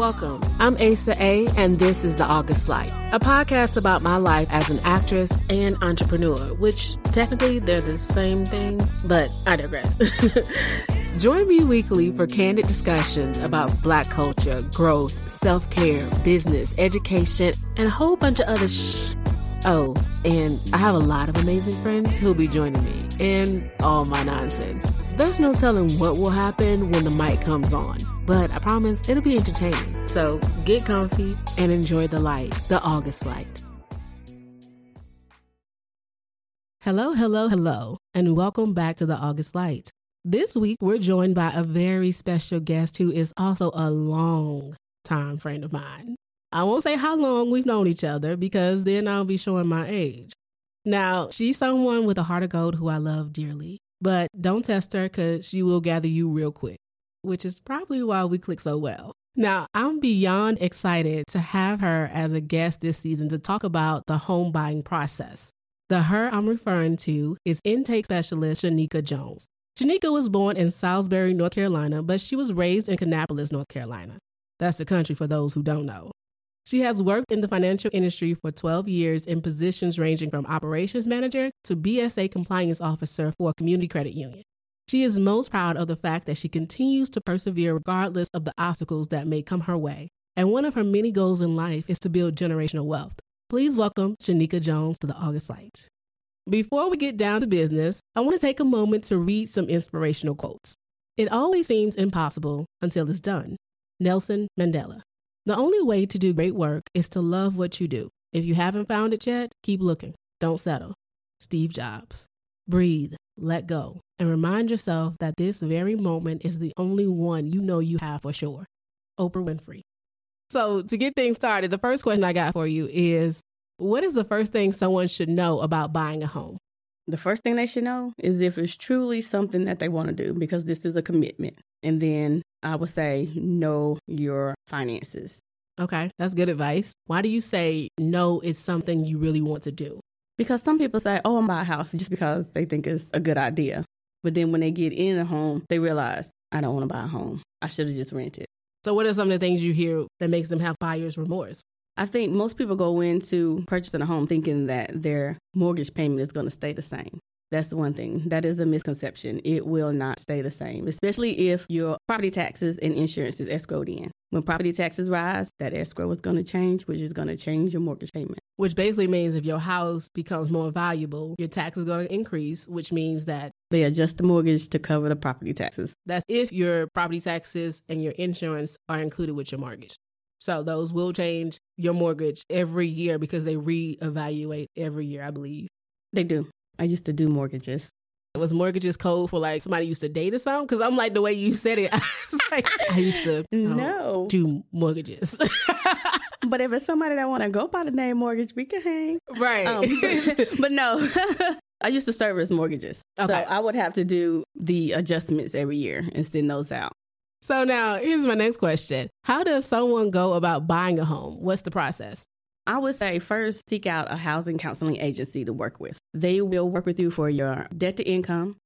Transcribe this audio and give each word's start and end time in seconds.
Welcome. 0.00 0.40
I'm 0.58 0.76
Asa 0.76 1.14
A, 1.22 1.46
and 1.58 1.78
this 1.78 2.04
is 2.04 2.16
The 2.16 2.24
August 2.24 2.70
Light, 2.70 2.90
a 3.12 3.20
podcast 3.20 3.76
about 3.76 4.00
my 4.00 4.16
life 4.16 4.48
as 4.50 4.70
an 4.70 4.78
actress 4.82 5.30
and 5.50 5.76
entrepreneur, 5.82 6.54
which 6.54 6.96
technically 7.02 7.58
they're 7.58 7.82
the 7.82 7.98
same 7.98 8.46
thing, 8.46 8.80
but 9.04 9.30
I 9.46 9.56
digress. 9.56 9.98
Join 11.18 11.46
me 11.46 11.62
weekly 11.64 12.12
for 12.12 12.26
candid 12.26 12.66
discussions 12.66 13.40
about 13.40 13.82
Black 13.82 14.08
culture, 14.08 14.62
growth, 14.72 15.12
self 15.30 15.68
care, 15.68 16.08
business, 16.24 16.74
education, 16.78 17.52
and 17.76 17.86
a 17.86 17.90
whole 17.90 18.16
bunch 18.16 18.40
of 18.40 18.48
other 18.48 18.68
shh. 18.68 19.12
Oh, 19.66 19.94
and 20.24 20.58
I 20.72 20.78
have 20.78 20.94
a 20.94 20.98
lot 20.98 21.28
of 21.28 21.36
amazing 21.36 21.82
friends 21.82 22.16
who'll 22.16 22.32
be 22.32 22.48
joining 22.48 22.82
me 22.82 23.08
in 23.18 23.70
all 23.80 24.06
my 24.06 24.22
nonsense. 24.22 24.90
There's 25.16 25.38
no 25.38 25.52
telling 25.52 25.90
what 25.98 26.16
will 26.16 26.30
happen 26.30 26.90
when 26.90 27.04
the 27.04 27.10
mic 27.10 27.42
comes 27.42 27.74
on, 27.74 27.98
but 28.24 28.50
I 28.50 28.58
promise 28.58 29.06
it'll 29.06 29.22
be 29.22 29.36
entertaining. 29.36 30.08
So 30.08 30.40
get 30.64 30.86
comfy 30.86 31.36
and 31.58 31.70
enjoy 31.70 32.06
the 32.06 32.20
light, 32.20 32.52
the 32.68 32.80
August 32.80 33.26
light. 33.26 33.64
Hello, 36.80 37.12
hello, 37.12 37.48
hello, 37.48 37.98
and 38.14 38.34
welcome 38.34 38.72
back 38.72 38.96
to 38.96 39.06
the 39.06 39.16
August 39.16 39.54
Light. 39.54 39.92
This 40.24 40.56
week, 40.56 40.78
we're 40.80 40.96
joined 40.96 41.34
by 41.34 41.52
a 41.52 41.62
very 41.62 42.12
special 42.12 42.60
guest 42.60 42.96
who 42.96 43.10
is 43.10 43.34
also 43.36 43.70
a 43.74 43.90
long 43.90 44.74
time 45.04 45.36
friend 45.36 45.64
of 45.64 45.72
mine. 45.74 46.16
I 46.52 46.64
won't 46.64 46.82
say 46.82 46.96
how 46.96 47.14
long 47.16 47.50
we've 47.50 47.66
known 47.66 47.86
each 47.86 48.02
other 48.02 48.36
because 48.36 48.82
then 48.82 49.06
I'll 49.06 49.24
be 49.24 49.36
showing 49.36 49.68
my 49.68 49.86
age. 49.88 50.32
Now, 50.84 51.30
she's 51.30 51.58
someone 51.58 52.06
with 52.06 52.18
a 52.18 52.24
heart 52.24 52.42
of 52.42 52.50
gold 52.50 52.74
who 52.74 52.88
I 52.88 52.96
love 52.96 53.32
dearly, 53.32 53.78
but 54.00 54.28
don't 54.38 54.64
test 54.64 54.92
her 54.94 55.04
because 55.04 55.46
she 55.46 55.62
will 55.62 55.80
gather 55.80 56.08
you 56.08 56.28
real 56.28 56.50
quick, 56.50 56.78
which 57.22 57.44
is 57.44 57.60
probably 57.60 58.02
why 58.02 58.24
we 58.24 58.38
click 58.38 58.58
so 58.58 58.78
well. 58.78 59.12
Now, 59.36 59.68
I'm 59.74 60.00
beyond 60.00 60.58
excited 60.60 61.26
to 61.28 61.38
have 61.38 61.80
her 61.82 62.10
as 62.12 62.32
a 62.32 62.40
guest 62.40 62.80
this 62.80 62.98
season 62.98 63.28
to 63.28 63.38
talk 63.38 63.62
about 63.62 64.06
the 64.06 64.18
home 64.18 64.50
buying 64.50 64.82
process. 64.82 65.50
The 65.88 66.02
her 66.02 66.30
I'm 66.32 66.48
referring 66.48 66.96
to 66.98 67.36
is 67.44 67.60
intake 67.62 68.06
specialist 68.06 68.62
Shaneeka 68.62 69.04
Jones. 69.04 69.46
Shaneeka 69.78 70.12
was 70.12 70.28
born 70.28 70.56
in 70.56 70.72
Salisbury, 70.72 71.32
North 71.32 71.52
Carolina, 71.52 72.02
but 72.02 72.20
she 72.20 72.34
was 72.34 72.52
raised 72.52 72.88
in 72.88 72.96
Kannapolis, 72.96 73.52
North 73.52 73.68
Carolina. 73.68 74.18
That's 74.58 74.78
the 74.78 74.84
country 74.84 75.14
for 75.14 75.26
those 75.28 75.52
who 75.52 75.62
don't 75.62 75.86
know. 75.86 76.10
She 76.70 76.82
has 76.82 77.02
worked 77.02 77.32
in 77.32 77.40
the 77.40 77.48
financial 77.48 77.90
industry 77.92 78.32
for 78.32 78.52
12 78.52 78.86
years 78.86 79.26
in 79.26 79.42
positions 79.42 79.98
ranging 79.98 80.30
from 80.30 80.46
operations 80.46 81.04
manager 81.04 81.50
to 81.64 81.74
BSA 81.74 82.30
compliance 82.30 82.80
officer 82.80 83.32
for 83.36 83.50
a 83.50 83.54
community 83.54 83.88
credit 83.88 84.14
union. 84.14 84.44
She 84.86 85.02
is 85.02 85.18
most 85.18 85.50
proud 85.50 85.76
of 85.76 85.88
the 85.88 85.96
fact 85.96 86.26
that 86.26 86.38
she 86.38 86.48
continues 86.48 87.10
to 87.10 87.20
persevere 87.20 87.74
regardless 87.74 88.28
of 88.32 88.44
the 88.44 88.54
obstacles 88.56 89.08
that 89.08 89.26
may 89.26 89.42
come 89.42 89.62
her 89.62 89.76
way. 89.76 90.10
And 90.36 90.52
one 90.52 90.64
of 90.64 90.74
her 90.74 90.84
many 90.84 91.10
goals 91.10 91.40
in 91.40 91.56
life 91.56 91.90
is 91.90 91.98
to 92.00 92.08
build 92.08 92.36
generational 92.36 92.84
wealth. 92.84 93.18
Please 93.48 93.74
welcome 93.74 94.14
Shaneeka 94.22 94.60
Jones 94.60 94.96
to 94.98 95.08
the 95.08 95.16
August 95.16 95.50
Light. 95.50 95.88
Before 96.48 96.88
we 96.88 96.96
get 96.96 97.16
down 97.16 97.40
to 97.40 97.48
business, 97.48 97.98
I 98.14 98.20
want 98.20 98.40
to 98.40 98.46
take 98.46 98.60
a 98.60 98.64
moment 98.64 99.02
to 99.04 99.18
read 99.18 99.50
some 99.50 99.68
inspirational 99.68 100.36
quotes. 100.36 100.74
It 101.16 101.32
always 101.32 101.66
seems 101.66 101.96
impossible 101.96 102.66
until 102.80 103.10
it's 103.10 103.18
done. 103.18 103.56
Nelson 103.98 104.46
Mandela. 104.58 105.02
The 105.50 105.56
only 105.56 105.82
way 105.82 106.06
to 106.06 106.16
do 106.16 106.32
great 106.32 106.54
work 106.54 106.84
is 106.94 107.08
to 107.08 107.20
love 107.20 107.56
what 107.56 107.80
you 107.80 107.88
do. 107.88 108.08
If 108.32 108.44
you 108.44 108.54
haven't 108.54 108.86
found 108.86 109.12
it 109.12 109.26
yet, 109.26 109.50
keep 109.64 109.80
looking. 109.80 110.14
Don't 110.38 110.60
settle. 110.60 110.94
Steve 111.40 111.72
Jobs. 111.72 112.26
Breathe, 112.68 113.14
let 113.36 113.66
go, 113.66 114.00
and 114.20 114.30
remind 114.30 114.70
yourself 114.70 115.16
that 115.18 115.34
this 115.36 115.58
very 115.58 115.96
moment 115.96 116.42
is 116.44 116.60
the 116.60 116.72
only 116.76 117.08
one 117.08 117.48
you 117.48 117.60
know 117.60 117.80
you 117.80 117.98
have 117.98 118.22
for 118.22 118.32
sure. 118.32 118.64
Oprah 119.18 119.44
Winfrey. 119.44 119.80
So, 120.52 120.82
to 120.82 120.96
get 120.96 121.16
things 121.16 121.34
started, 121.34 121.72
the 121.72 121.78
first 121.78 122.04
question 122.04 122.22
I 122.22 122.32
got 122.32 122.52
for 122.52 122.68
you 122.68 122.88
is 122.88 123.40
what 123.78 124.04
is 124.04 124.14
the 124.14 124.22
first 124.22 124.52
thing 124.52 124.70
someone 124.70 125.08
should 125.08 125.28
know 125.28 125.58
about 125.62 125.92
buying 125.92 126.22
a 126.22 126.28
home? 126.28 126.58
The 127.08 127.18
first 127.18 127.42
thing 127.42 127.56
they 127.56 127.66
should 127.66 127.82
know 127.82 128.12
is 128.18 128.40
if 128.40 128.56
it's 128.56 128.76
truly 128.76 129.20
something 129.20 129.64
that 129.64 129.80
they 129.80 129.88
want 129.88 130.10
to 130.10 130.14
do, 130.14 130.32
because 130.32 130.66
this 130.66 130.84
is 130.84 130.94
a 130.94 131.02
commitment. 131.02 131.58
And 131.82 132.00
then 132.00 132.42
I 132.62 132.76
would 132.76 132.90
say, 132.90 133.28
know 133.34 133.98
your 134.06 134.54
finances. 134.68 135.38
Okay, 135.78 136.10
that's 136.18 136.34
good 136.34 136.48
advice. 136.48 136.92
Why 137.06 137.22
do 137.22 137.28
you 137.28 137.40
say 137.40 137.88
no 137.98 138.40
is 138.40 138.58
something 138.58 139.04
you 139.04 139.18
really 139.18 139.40
want 139.40 139.62
to 139.62 139.72
do? 139.72 140.00
Because 140.36 140.62
some 140.62 140.78
people 140.78 141.00
say, 141.00 141.20
oh, 141.24 141.38
I'm 141.38 141.46
buy 141.46 141.62
a 141.62 141.64
house 141.64 141.92
just 141.92 142.10
because 142.10 142.46
they 142.52 142.64
think 142.64 142.86
it's 142.86 143.10
a 143.12 143.20
good 143.20 143.38
idea. 143.38 143.84
But 144.22 144.34
then 144.34 144.52
when 144.52 144.60
they 144.60 144.70
get 144.70 144.92
in 144.92 145.18
a 145.18 145.24
home, 145.24 145.64
they 145.68 145.78
realize, 145.78 146.30
I 146.52 146.60
don't 146.60 146.74
want 146.74 146.88
to 146.88 146.94
buy 146.94 147.04
a 147.04 147.08
home. 147.08 147.42
I 147.62 147.68
should 147.68 147.88
have 147.88 147.96
just 147.96 148.12
rented. 148.12 148.46
So, 148.84 148.94
what 148.94 149.06
are 149.06 149.14
some 149.14 149.30
of 149.30 149.38
the 149.38 149.44
things 149.44 149.62
you 149.62 149.72
hear 149.72 150.06
that 150.18 150.30
makes 150.30 150.48
them 150.48 150.60
have 150.60 150.76
buyer's 150.78 151.18
remorse? 151.18 151.60
I 151.96 152.06
think 152.06 152.32
most 152.32 152.56
people 152.56 152.76
go 152.76 153.00
into 153.00 153.62
purchasing 153.66 154.00
a 154.00 154.06
home 154.06 154.26
thinking 154.26 154.66
that 154.66 154.90
their 155.02 155.36
mortgage 155.54 155.92
payment 155.92 156.20
is 156.20 156.32
going 156.32 156.46
to 156.46 156.50
stay 156.50 156.72
the 156.72 156.82
same. 156.82 157.20
That's 157.50 157.68
the 157.68 157.76
one 157.76 157.94
thing. 157.94 158.22
That 158.26 158.44
is 158.44 158.60
a 158.60 158.66
misconception. 158.66 159.40
It 159.44 159.66
will 159.66 159.92
not 159.92 160.20
stay 160.20 160.40
the 160.40 160.50
same, 160.50 160.86
especially 160.86 161.48
if 161.48 161.66
your 161.68 161.98
property 162.06 162.30
taxes 162.30 162.78
and 162.78 162.94
insurance 162.94 163.40
is 163.40 163.48
escrowed 163.48 163.88
in. 163.88 164.10
When 164.30 164.44
property 164.44 164.72
taxes 164.72 165.10
rise, 165.10 165.50
that 165.58 165.74
escrow 165.74 166.08
is 166.12 166.20
going 166.20 166.36
to 166.36 166.44
change, 166.44 166.82
which 166.82 167.00
is 167.00 167.12
going 167.12 167.26
to 167.26 167.36
change 167.36 167.72
your 167.72 167.82
mortgage 167.82 168.12
payment. 168.12 168.38
Which 168.56 168.76
basically 168.76 169.08
means 169.08 169.34
if 169.34 169.44
your 169.44 169.58
house 169.58 170.08
becomes 170.14 170.50
more 170.50 170.70
valuable, 170.70 171.34
your 171.38 171.48
tax 171.48 171.76
is 171.76 171.84
going 171.84 172.06
to 172.06 172.14
increase, 172.14 172.68
which 172.68 172.92
means 172.92 173.24
that 173.24 173.50
they 173.72 173.82
adjust 173.82 174.18
the 174.18 174.22
mortgage 174.22 174.68
to 174.68 174.78
cover 174.78 175.08
the 175.08 175.16
property 175.16 175.52
taxes. 175.52 175.92
That's 176.06 176.24
if 176.28 176.52
your 176.52 176.86
property 176.94 177.20
taxes 177.20 177.82
and 177.88 178.02
your 178.02 178.12
insurance 178.12 178.76
are 178.88 179.00
included 179.00 179.34
with 179.34 179.50
your 179.50 179.58
mortgage. 179.58 179.96
So 180.38 180.62
those 180.62 180.92
will 180.92 181.12
change 181.12 181.58
your 181.76 181.94
mortgage 181.94 182.44
every 182.48 182.86
year 182.86 183.18
because 183.18 183.44
they 183.44 183.56
reevaluate 183.56 184.66
every 184.76 185.06
year, 185.06 185.24
I 185.24 185.32
believe. 185.32 185.68
They 186.12 186.24
do. 186.24 186.48
I 186.80 186.84
used 186.84 187.04
to 187.04 187.12
do 187.12 187.28
mortgages. 187.28 187.90
It 188.34 188.38
Was 188.38 188.54
mortgages 188.54 188.96
code 188.96 189.28
for 189.28 189.38
like 189.38 189.60
somebody 189.60 189.86
used 189.86 190.00
to 190.00 190.08
date 190.08 190.32
or 190.32 190.38
something? 190.38 190.66
Because 190.66 190.80
I'm 190.80 190.96
like 190.96 191.12
the 191.12 191.20
way 191.20 191.34
you 191.34 191.52
said 191.52 191.78
it. 191.78 191.90
I, 191.92 192.00
like, 192.50 192.68
I 192.90 192.98
used 192.98 193.22
to 193.24 193.44
um, 193.52 193.76
no 193.76 194.26
do 194.30 194.64
mortgages. 194.72 195.34
but 196.46 196.60
if 196.62 196.72
it's 196.72 196.86
somebody 196.86 197.16
that 197.16 197.28
want 197.28 197.42
to 197.42 197.50
go 197.50 197.66
by 197.66 197.84
the 197.84 197.90
name 197.90 198.16
mortgage, 198.16 198.54
we 198.54 198.64
can 198.64 198.80
hang. 198.80 199.18
Right. 199.36 199.66
Um, 199.66 200.00
but 200.58 200.72
no, 200.72 201.06
I 201.82 201.88
used 201.88 202.06
to 202.06 202.14
service 202.14 202.50
mortgages. 202.50 203.02
Okay. 203.18 203.30
So 203.30 203.34
I 203.34 203.58
would 203.58 203.74
have 203.74 203.92
to 203.94 204.04
do 204.04 204.44
the 204.58 204.92
adjustments 204.92 205.54
every 205.54 205.76
year 205.76 206.08
and 206.14 206.26
send 206.26 206.48
those 206.48 206.72
out. 206.72 206.92
So 207.42 207.64
now 207.64 207.96
here's 207.96 208.22
my 208.22 208.34
next 208.34 208.56
question. 208.56 209.10
How 209.24 209.42
does 209.44 209.66
someone 209.66 210.10
go 210.10 210.32
about 210.34 210.66
buying 210.66 210.98
a 210.98 211.04
home? 211.04 211.42
What's 211.42 211.62
the 211.62 211.70
process? 211.70 212.22
I 212.70 212.78
would 212.78 212.94
say 212.94 213.18
first 213.18 213.68
seek 213.68 213.84
out 213.88 214.12
a 214.12 214.16
housing 214.16 214.56
counseling 214.56 214.96
agency 214.98 215.44
to 215.44 215.52
work 215.52 215.80
with. 215.80 215.98
They 216.14 216.40
will 216.40 216.70
work 216.70 216.86
with 216.86 217.00
you 217.00 217.10
for 217.10 217.28
your 217.28 217.66
debt 217.76 217.96
to 217.96 218.04
income. 218.04 218.58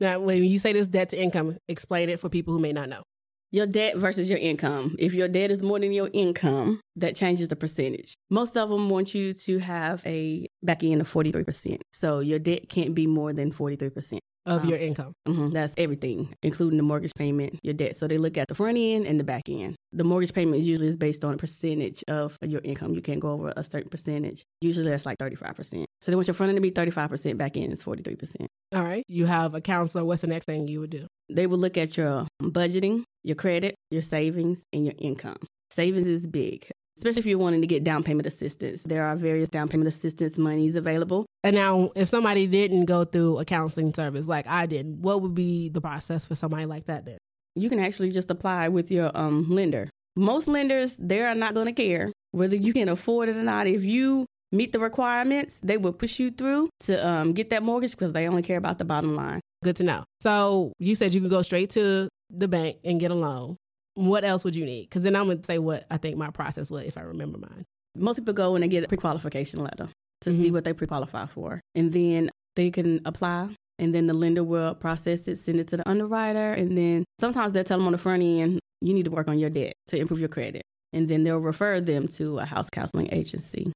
Now, 0.00 0.18
when 0.18 0.42
you 0.42 0.58
say 0.58 0.72
this 0.72 0.88
debt 0.88 1.10
to 1.10 1.22
income, 1.22 1.58
explain 1.68 2.08
it 2.08 2.18
for 2.18 2.28
people 2.28 2.52
who 2.52 2.58
may 2.58 2.72
not 2.72 2.88
know. 2.88 3.04
Your 3.52 3.66
debt 3.66 3.96
versus 3.98 4.28
your 4.28 4.40
income. 4.40 4.96
If 4.98 5.14
your 5.14 5.28
debt 5.28 5.52
is 5.52 5.62
more 5.62 5.78
than 5.78 5.92
your 5.92 6.10
income, 6.12 6.80
that 6.96 7.14
changes 7.14 7.46
the 7.46 7.54
percentage. 7.54 8.16
Most 8.30 8.56
of 8.56 8.68
them 8.68 8.90
want 8.90 9.14
you 9.14 9.32
to 9.32 9.60
have 9.60 10.02
a 10.04 10.48
back 10.64 10.82
end 10.82 11.00
of 11.00 11.08
43%. 11.08 11.82
So 11.92 12.18
your 12.18 12.40
debt 12.40 12.68
can't 12.68 12.96
be 12.96 13.06
more 13.06 13.32
than 13.32 13.52
43% 13.52 14.18
of 14.46 14.62
um, 14.62 14.68
your 14.68 14.78
income. 14.78 15.12
Mm-hmm, 15.28 15.50
that's 15.50 15.74
everything, 15.76 16.34
including 16.42 16.76
the 16.76 16.82
mortgage 16.82 17.14
payment, 17.14 17.58
your 17.62 17.74
debt. 17.74 17.96
So 17.96 18.06
they 18.08 18.18
look 18.18 18.36
at 18.36 18.48
the 18.48 18.54
front 18.54 18.78
end 18.78 19.06
and 19.06 19.18
the 19.18 19.24
back 19.24 19.48
end. 19.48 19.76
The 19.92 20.04
mortgage 20.04 20.32
payment 20.32 20.60
is 20.60 20.66
usually 20.66 20.88
is 20.88 20.96
based 20.96 21.24
on 21.24 21.34
a 21.34 21.36
percentage 21.36 22.02
of 22.08 22.36
your 22.42 22.60
income. 22.64 22.94
You 22.94 23.02
can't 23.02 23.20
go 23.20 23.30
over 23.30 23.52
a 23.56 23.64
certain 23.64 23.90
percentage. 23.90 24.42
Usually 24.60 24.90
that's 24.90 25.06
like 25.06 25.18
35%. 25.18 25.84
So 26.00 26.10
they 26.10 26.16
want 26.16 26.26
your 26.26 26.34
front 26.34 26.50
end 26.50 26.56
to 26.56 26.60
be 26.60 26.70
35%, 26.70 27.36
back 27.36 27.56
end 27.56 27.72
is 27.72 27.82
43%. 27.82 28.46
All 28.74 28.82
right. 28.82 29.04
You 29.06 29.26
have 29.26 29.54
a 29.54 29.60
counselor. 29.60 30.04
What's 30.04 30.22
the 30.22 30.28
next 30.28 30.46
thing 30.46 30.66
you 30.66 30.80
would 30.80 30.90
do? 30.90 31.06
They 31.28 31.46
would 31.46 31.60
look 31.60 31.76
at 31.76 31.96
your 31.96 32.26
budgeting, 32.42 33.04
your 33.22 33.36
credit, 33.36 33.74
your 33.90 34.02
savings, 34.02 34.62
and 34.72 34.84
your 34.84 34.94
income. 34.98 35.36
Savings 35.70 36.06
is 36.06 36.26
big 36.26 36.68
especially 36.96 37.20
if 37.20 37.26
you're 37.26 37.38
wanting 37.38 37.60
to 37.60 37.66
get 37.66 37.84
down 37.84 38.02
payment 38.02 38.26
assistance. 38.26 38.82
There 38.82 39.04
are 39.04 39.16
various 39.16 39.48
down 39.48 39.68
payment 39.68 39.88
assistance 39.88 40.38
monies 40.38 40.74
available. 40.74 41.26
And 41.44 41.56
now, 41.56 41.90
if 41.96 42.08
somebody 42.08 42.46
didn't 42.46 42.84
go 42.84 43.04
through 43.04 43.38
a 43.38 43.44
counseling 43.44 43.92
service 43.92 44.28
like 44.28 44.46
I 44.46 44.66
did, 44.66 45.02
what 45.02 45.22
would 45.22 45.34
be 45.34 45.68
the 45.68 45.80
process 45.80 46.24
for 46.24 46.34
somebody 46.34 46.66
like 46.66 46.84
that 46.86 47.04
then? 47.04 47.18
You 47.54 47.68
can 47.68 47.78
actually 47.78 48.10
just 48.10 48.30
apply 48.30 48.68
with 48.68 48.90
your 48.90 49.10
um, 49.14 49.50
lender. 49.50 49.88
Most 50.16 50.48
lenders, 50.48 50.94
they 50.98 51.22
are 51.22 51.34
not 51.34 51.54
going 51.54 51.66
to 51.66 51.72
care 51.72 52.12
whether 52.32 52.56
you 52.56 52.72
can 52.72 52.88
afford 52.88 53.28
it 53.28 53.36
or 53.36 53.42
not. 53.42 53.66
If 53.66 53.84
you 53.84 54.26
meet 54.52 54.72
the 54.72 54.78
requirements, 54.78 55.58
they 55.62 55.76
will 55.76 55.92
push 55.92 56.18
you 56.18 56.30
through 56.30 56.68
to 56.80 57.06
um, 57.06 57.32
get 57.32 57.50
that 57.50 57.62
mortgage 57.62 57.92
because 57.92 58.12
they 58.12 58.28
only 58.28 58.42
care 58.42 58.58
about 58.58 58.78
the 58.78 58.84
bottom 58.84 59.16
line. 59.16 59.40
Good 59.64 59.76
to 59.76 59.82
know. 59.82 60.04
So 60.20 60.72
you 60.78 60.94
said 60.94 61.14
you 61.14 61.20
can 61.20 61.30
go 61.30 61.42
straight 61.42 61.70
to 61.70 62.08
the 62.30 62.48
bank 62.48 62.78
and 62.84 63.00
get 63.00 63.10
a 63.10 63.14
loan 63.14 63.56
what 63.94 64.24
else 64.24 64.44
would 64.44 64.56
you 64.56 64.64
need? 64.64 64.84
Because 64.84 65.02
then 65.02 65.16
I'm 65.16 65.26
going 65.26 65.38
to 65.38 65.44
say 65.44 65.58
what 65.58 65.86
I 65.90 65.96
think 65.96 66.16
my 66.16 66.30
process 66.30 66.70
was 66.70 66.84
if 66.84 66.96
I 66.96 67.02
remember 67.02 67.38
mine. 67.38 67.64
Most 67.94 68.16
people 68.16 68.34
go 68.34 68.54
and 68.54 68.62
they 68.62 68.68
get 68.68 68.84
a 68.84 68.88
pre-qualification 68.88 69.62
letter 69.62 69.88
to 70.22 70.30
mm-hmm. 70.30 70.42
see 70.42 70.50
what 70.50 70.64
they 70.64 70.72
pre-qualify 70.72 71.26
for. 71.26 71.60
And 71.74 71.92
then 71.92 72.30
they 72.56 72.70
can 72.70 73.00
apply 73.04 73.50
and 73.78 73.94
then 73.94 74.06
the 74.06 74.14
lender 74.14 74.44
will 74.44 74.74
process 74.74 75.26
it, 75.28 75.36
send 75.36 75.60
it 75.60 75.68
to 75.68 75.76
the 75.76 75.88
underwriter. 75.88 76.52
And 76.52 76.76
then 76.76 77.04
sometimes 77.20 77.52
they'll 77.52 77.64
tell 77.64 77.78
them 77.78 77.86
on 77.86 77.92
the 77.92 77.98
front 77.98 78.22
end, 78.22 78.60
you 78.80 78.94
need 78.94 79.04
to 79.04 79.10
work 79.10 79.28
on 79.28 79.38
your 79.38 79.50
debt 79.50 79.74
to 79.88 79.96
improve 79.96 80.20
your 80.20 80.28
credit. 80.28 80.62
and 80.92 81.08
then 81.08 81.24
they'll 81.24 81.38
refer 81.38 81.80
them 81.80 82.06
to 82.06 82.38
a 82.38 82.44
house 82.44 82.68
counseling 82.70 83.08
agency. 83.12 83.72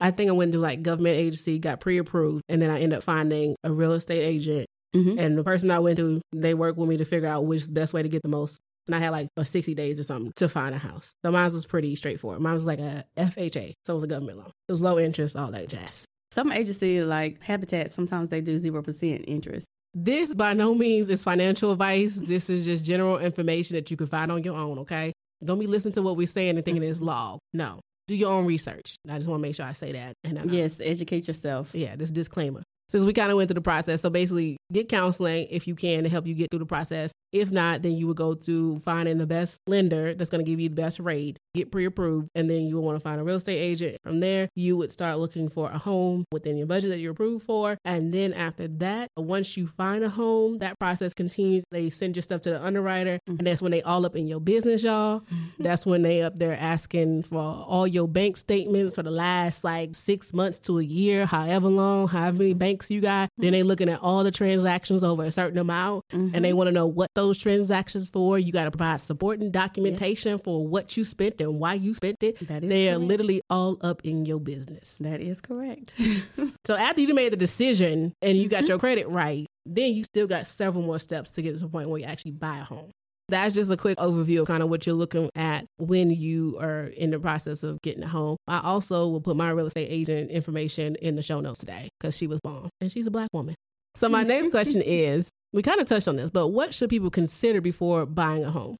I 0.00 0.10
think 0.10 0.30
I 0.30 0.32
went 0.32 0.52
to 0.52 0.58
like 0.58 0.82
government 0.82 1.16
agency, 1.16 1.58
got 1.58 1.80
pre 1.80 1.98
approved, 1.98 2.42
and 2.48 2.62
then 2.62 2.70
I 2.70 2.80
ended 2.80 2.98
up 2.98 3.02
finding 3.02 3.56
a 3.64 3.72
real 3.72 3.92
estate 3.92 4.22
agent. 4.22 4.66
Mm-hmm. 4.94 5.18
And 5.18 5.38
the 5.38 5.44
person 5.44 5.70
I 5.70 5.78
went 5.78 5.98
to, 5.98 6.20
they 6.32 6.54
worked 6.54 6.78
with 6.78 6.88
me 6.88 6.96
to 6.96 7.04
figure 7.04 7.28
out 7.28 7.44
which 7.44 7.62
is 7.62 7.66
the 7.66 7.72
best 7.72 7.92
way 7.92 8.02
to 8.02 8.08
get 8.08 8.22
the 8.22 8.28
most. 8.28 8.58
And 8.86 8.94
I 8.96 8.98
had 8.98 9.10
like 9.10 9.28
a 9.36 9.44
60 9.44 9.74
days 9.74 10.00
or 10.00 10.02
something 10.02 10.32
to 10.36 10.48
find 10.48 10.74
a 10.74 10.78
house. 10.78 11.14
So 11.24 11.30
mine 11.30 11.52
was 11.52 11.64
pretty 11.66 11.94
straightforward. 11.96 12.40
Mine 12.40 12.54
was 12.54 12.64
like 12.64 12.78
a 12.80 13.04
FHA, 13.16 13.74
so 13.84 13.92
it 13.92 13.94
was 13.94 14.02
a 14.04 14.08
government 14.08 14.38
loan. 14.38 14.50
It 14.68 14.72
was 14.72 14.80
low 14.80 14.98
interest, 14.98 15.36
all 15.36 15.50
that 15.52 15.68
jazz. 15.68 16.04
Some 16.32 16.50
agency 16.52 17.02
like 17.02 17.42
Habitat, 17.42 17.90
sometimes 17.90 18.28
they 18.28 18.40
do 18.40 18.58
0% 18.58 19.24
interest. 19.26 19.66
This 19.94 20.32
by 20.34 20.52
no 20.54 20.74
means 20.74 21.08
is 21.08 21.24
financial 21.24 21.72
advice. 21.72 22.12
This 22.14 22.48
is 22.48 22.64
just 22.64 22.84
general 22.84 23.18
information 23.18 23.74
that 23.74 23.90
you 23.90 23.96
can 23.96 24.06
find 24.06 24.30
on 24.30 24.44
your 24.44 24.54
own, 24.56 24.78
okay? 24.80 25.12
Don't 25.44 25.58
be 25.58 25.66
listening 25.66 25.94
to 25.94 26.02
what 26.02 26.16
we're 26.16 26.26
saying 26.28 26.56
and 26.56 26.64
thinking 26.64 26.82
it's 26.84 27.00
law. 27.00 27.38
No. 27.52 27.80
Do 28.06 28.14
your 28.14 28.32
own 28.32 28.44
research. 28.46 28.96
I 29.08 29.16
just 29.16 29.28
want 29.28 29.40
to 29.40 29.42
make 29.42 29.54
sure 29.56 29.64
I 29.66 29.72
say 29.72 29.92
that. 29.92 30.14
And 30.24 30.38
I 30.38 30.44
Yes, 30.44 30.80
educate 30.80 31.26
yourself. 31.28 31.70
yeah, 31.72 31.96
this 31.96 32.10
disclaimer. 32.10 32.62
Since 32.90 33.04
we 33.04 33.12
kind 33.12 33.30
of 33.30 33.36
went 33.36 33.48
through 33.48 33.54
the 33.54 33.60
process, 33.60 34.00
so 34.00 34.10
basically, 34.10 34.56
get 34.72 34.88
counseling 34.88 35.46
if 35.48 35.68
you 35.68 35.76
can 35.76 36.02
to 36.02 36.10
help 36.10 36.26
you 36.26 36.34
get 36.34 36.50
through 36.50 36.58
the 36.58 36.66
process. 36.66 37.12
If 37.32 37.52
not, 37.52 37.82
then 37.82 37.92
you 37.92 38.08
would 38.08 38.16
go 38.16 38.34
to 38.34 38.80
finding 38.80 39.18
the 39.18 39.26
best 39.26 39.60
lender 39.68 40.14
that's 40.14 40.30
going 40.30 40.44
to 40.44 40.50
give 40.50 40.58
you 40.58 40.68
the 40.68 40.74
best 40.74 40.98
rate, 40.98 41.38
get 41.54 41.70
pre 41.70 41.84
approved, 41.84 42.28
and 42.34 42.50
then 42.50 42.62
you 42.62 42.74
will 42.74 42.82
want 42.82 42.96
to 42.96 43.00
find 43.00 43.20
a 43.20 43.24
real 43.24 43.36
estate 43.36 43.58
agent. 43.58 43.98
From 44.02 44.18
there, 44.18 44.48
you 44.56 44.76
would 44.76 44.90
start 44.90 45.18
looking 45.18 45.48
for 45.48 45.70
a 45.70 45.78
home 45.78 46.24
within 46.32 46.56
your 46.56 46.66
budget 46.66 46.90
that 46.90 46.98
you're 46.98 47.12
approved 47.12 47.46
for. 47.46 47.78
And 47.84 48.12
then 48.12 48.32
after 48.32 48.66
that, 48.66 49.10
once 49.16 49.56
you 49.56 49.68
find 49.68 50.02
a 50.02 50.08
home, 50.08 50.58
that 50.58 50.78
process 50.80 51.14
continues. 51.14 51.62
They 51.70 51.90
send 51.90 52.16
your 52.16 52.24
stuff 52.24 52.40
to 52.42 52.50
the 52.50 52.62
underwriter, 52.62 53.20
mm. 53.28 53.38
and 53.38 53.46
that's 53.46 53.62
when 53.62 53.70
they 53.70 53.82
all 53.82 54.04
up 54.04 54.16
in 54.16 54.26
your 54.26 54.40
business, 54.40 54.82
y'all. 54.82 55.22
That's 55.58 55.84
when 55.84 56.02
they 56.02 56.22
up 56.22 56.38
there 56.38 56.56
asking 56.58 57.24
for 57.24 57.38
all 57.38 57.86
your 57.86 58.08
bank 58.08 58.38
statements 58.38 58.94
for 58.94 59.02
the 59.02 59.10
last 59.10 59.62
like 59.62 59.94
six 59.94 60.32
months 60.32 60.58
to 60.60 60.78
a 60.78 60.82
year, 60.82 61.26
however 61.26 61.68
long, 61.68 62.08
however 62.08 62.38
many 62.38 62.54
banks 62.80 62.90
you 62.90 63.00
got. 63.00 63.30
Then 63.36 63.46
mm-hmm. 63.46 63.52
they 63.52 63.62
looking 63.62 63.88
at 63.88 64.00
all 64.00 64.24
the 64.24 64.30
transactions 64.30 65.04
over 65.04 65.24
a 65.24 65.30
certain 65.30 65.58
amount, 65.58 66.04
and 66.12 66.32
they 66.32 66.40
mm-hmm. 66.40 66.56
want 66.56 66.68
to 66.68 66.72
know 66.72 66.86
what 66.86 67.10
those 67.14 67.38
transactions 67.38 68.08
for. 68.08 68.38
You 68.38 68.52
got 68.52 68.64
to 68.64 68.70
provide 68.70 69.00
supporting 69.00 69.50
documentation 69.50 70.38
for 70.38 70.66
what 70.66 70.96
you 70.96 71.04
spent 71.04 71.40
and 71.40 71.58
why 71.58 71.74
you 71.74 71.94
spent 71.94 72.22
it. 72.22 72.38
That 72.48 72.64
is 72.64 72.68
they 72.68 72.88
are 72.88 72.98
literally 72.98 73.42
all 73.50 73.78
up 73.80 74.02
in 74.04 74.24
your 74.24 74.40
business. 74.40 74.96
That 75.00 75.20
is 75.20 75.40
correct. 75.40 75.92
So 76.66 76.74
after 76.74 77.00
you 77.00 77.14
made 77.14 77.32
the 77.32 77.36
decision 77.36 78.12
and 78.22 78.36
you 78.36 78.48
got 78.48 78.62
mm-hmm. 78.62 78.68
your 78.68 78.78
credit 78.78 79.08
right, 79.08 79.46
then 79.66 79.92
you 79.92 80.04
still 80.04 80.26
got 80.26 80.46
several 80.46 80.84
more 80.84 80.98
steps 80.98 81.30
to 81.32 81.42
get 81.42 81.54
to 81.54 81.60
the 81.60 81.68
point 81.68 81.88
where 81.88 82.00
you 82.00 82.06
actually 82.06 82.32
buy 82.32 82.58
a 82.58 82.64
home. 82.64 82.90
That's 83.30 83.54
just 83.54 83.70
a 83.70 83.76
quick 83.76 83.98
overview 83.98 84.40
of 84.40 84.48
kind 84.48 84.62
of 84.62 84.68
what 84.68 84.86
you're 84.86 84.94
looking 84.94 85.30
at 85.34 85.64
when 85.78 86.10
you 86.10 86.58
are 86.60 86.86
in 86.86 87.10
the 87.10 87.18
process 87.18 87.62
of 87.62 87.80
getting 87.82 88.02
a 88.02 88.08
home. 88.08 88.36
I 88.48 88.60
also 88.60 89.08
will 89.08 89.20
put 89.20 89.36
my 89.36 89.50
real 89.50 89.66
estate 89.66 89.88
agent 89.88 90.30
information 90.30 90.96
in 90.96 91.16
the 91.16 91.22
show 91.22 91.40
notes 91.40 91.60
today 91.60 91.88
because 91.98 92.16
she 92.16 92.26
was 92.26 92.40
bomb 92.40 92.68
and 92.80 92.90
she's 92.90 93.06
a 93.06 93.10
black 93.10 93.28
woman. 93.32 93.54
So 93.96 94.08
my 94.08 94.22
next 94.22 94.50
question 94.50 94.82
is, 94.82 95.28
we 95.52 95.62
kind 95.62 95.80
of 95.80 95.88
touched 95.88 96.08
on 96.08 96.16
this, 96.16 96.30
but 96.30 96.48
what 96.48 96.74
should 96.74 96.90
people 96.90 97.10
consider 97.10 97.60
before 97.60 98.04
buying 98.06 98.44
a 98.44 98.50
home? 98.50 98.76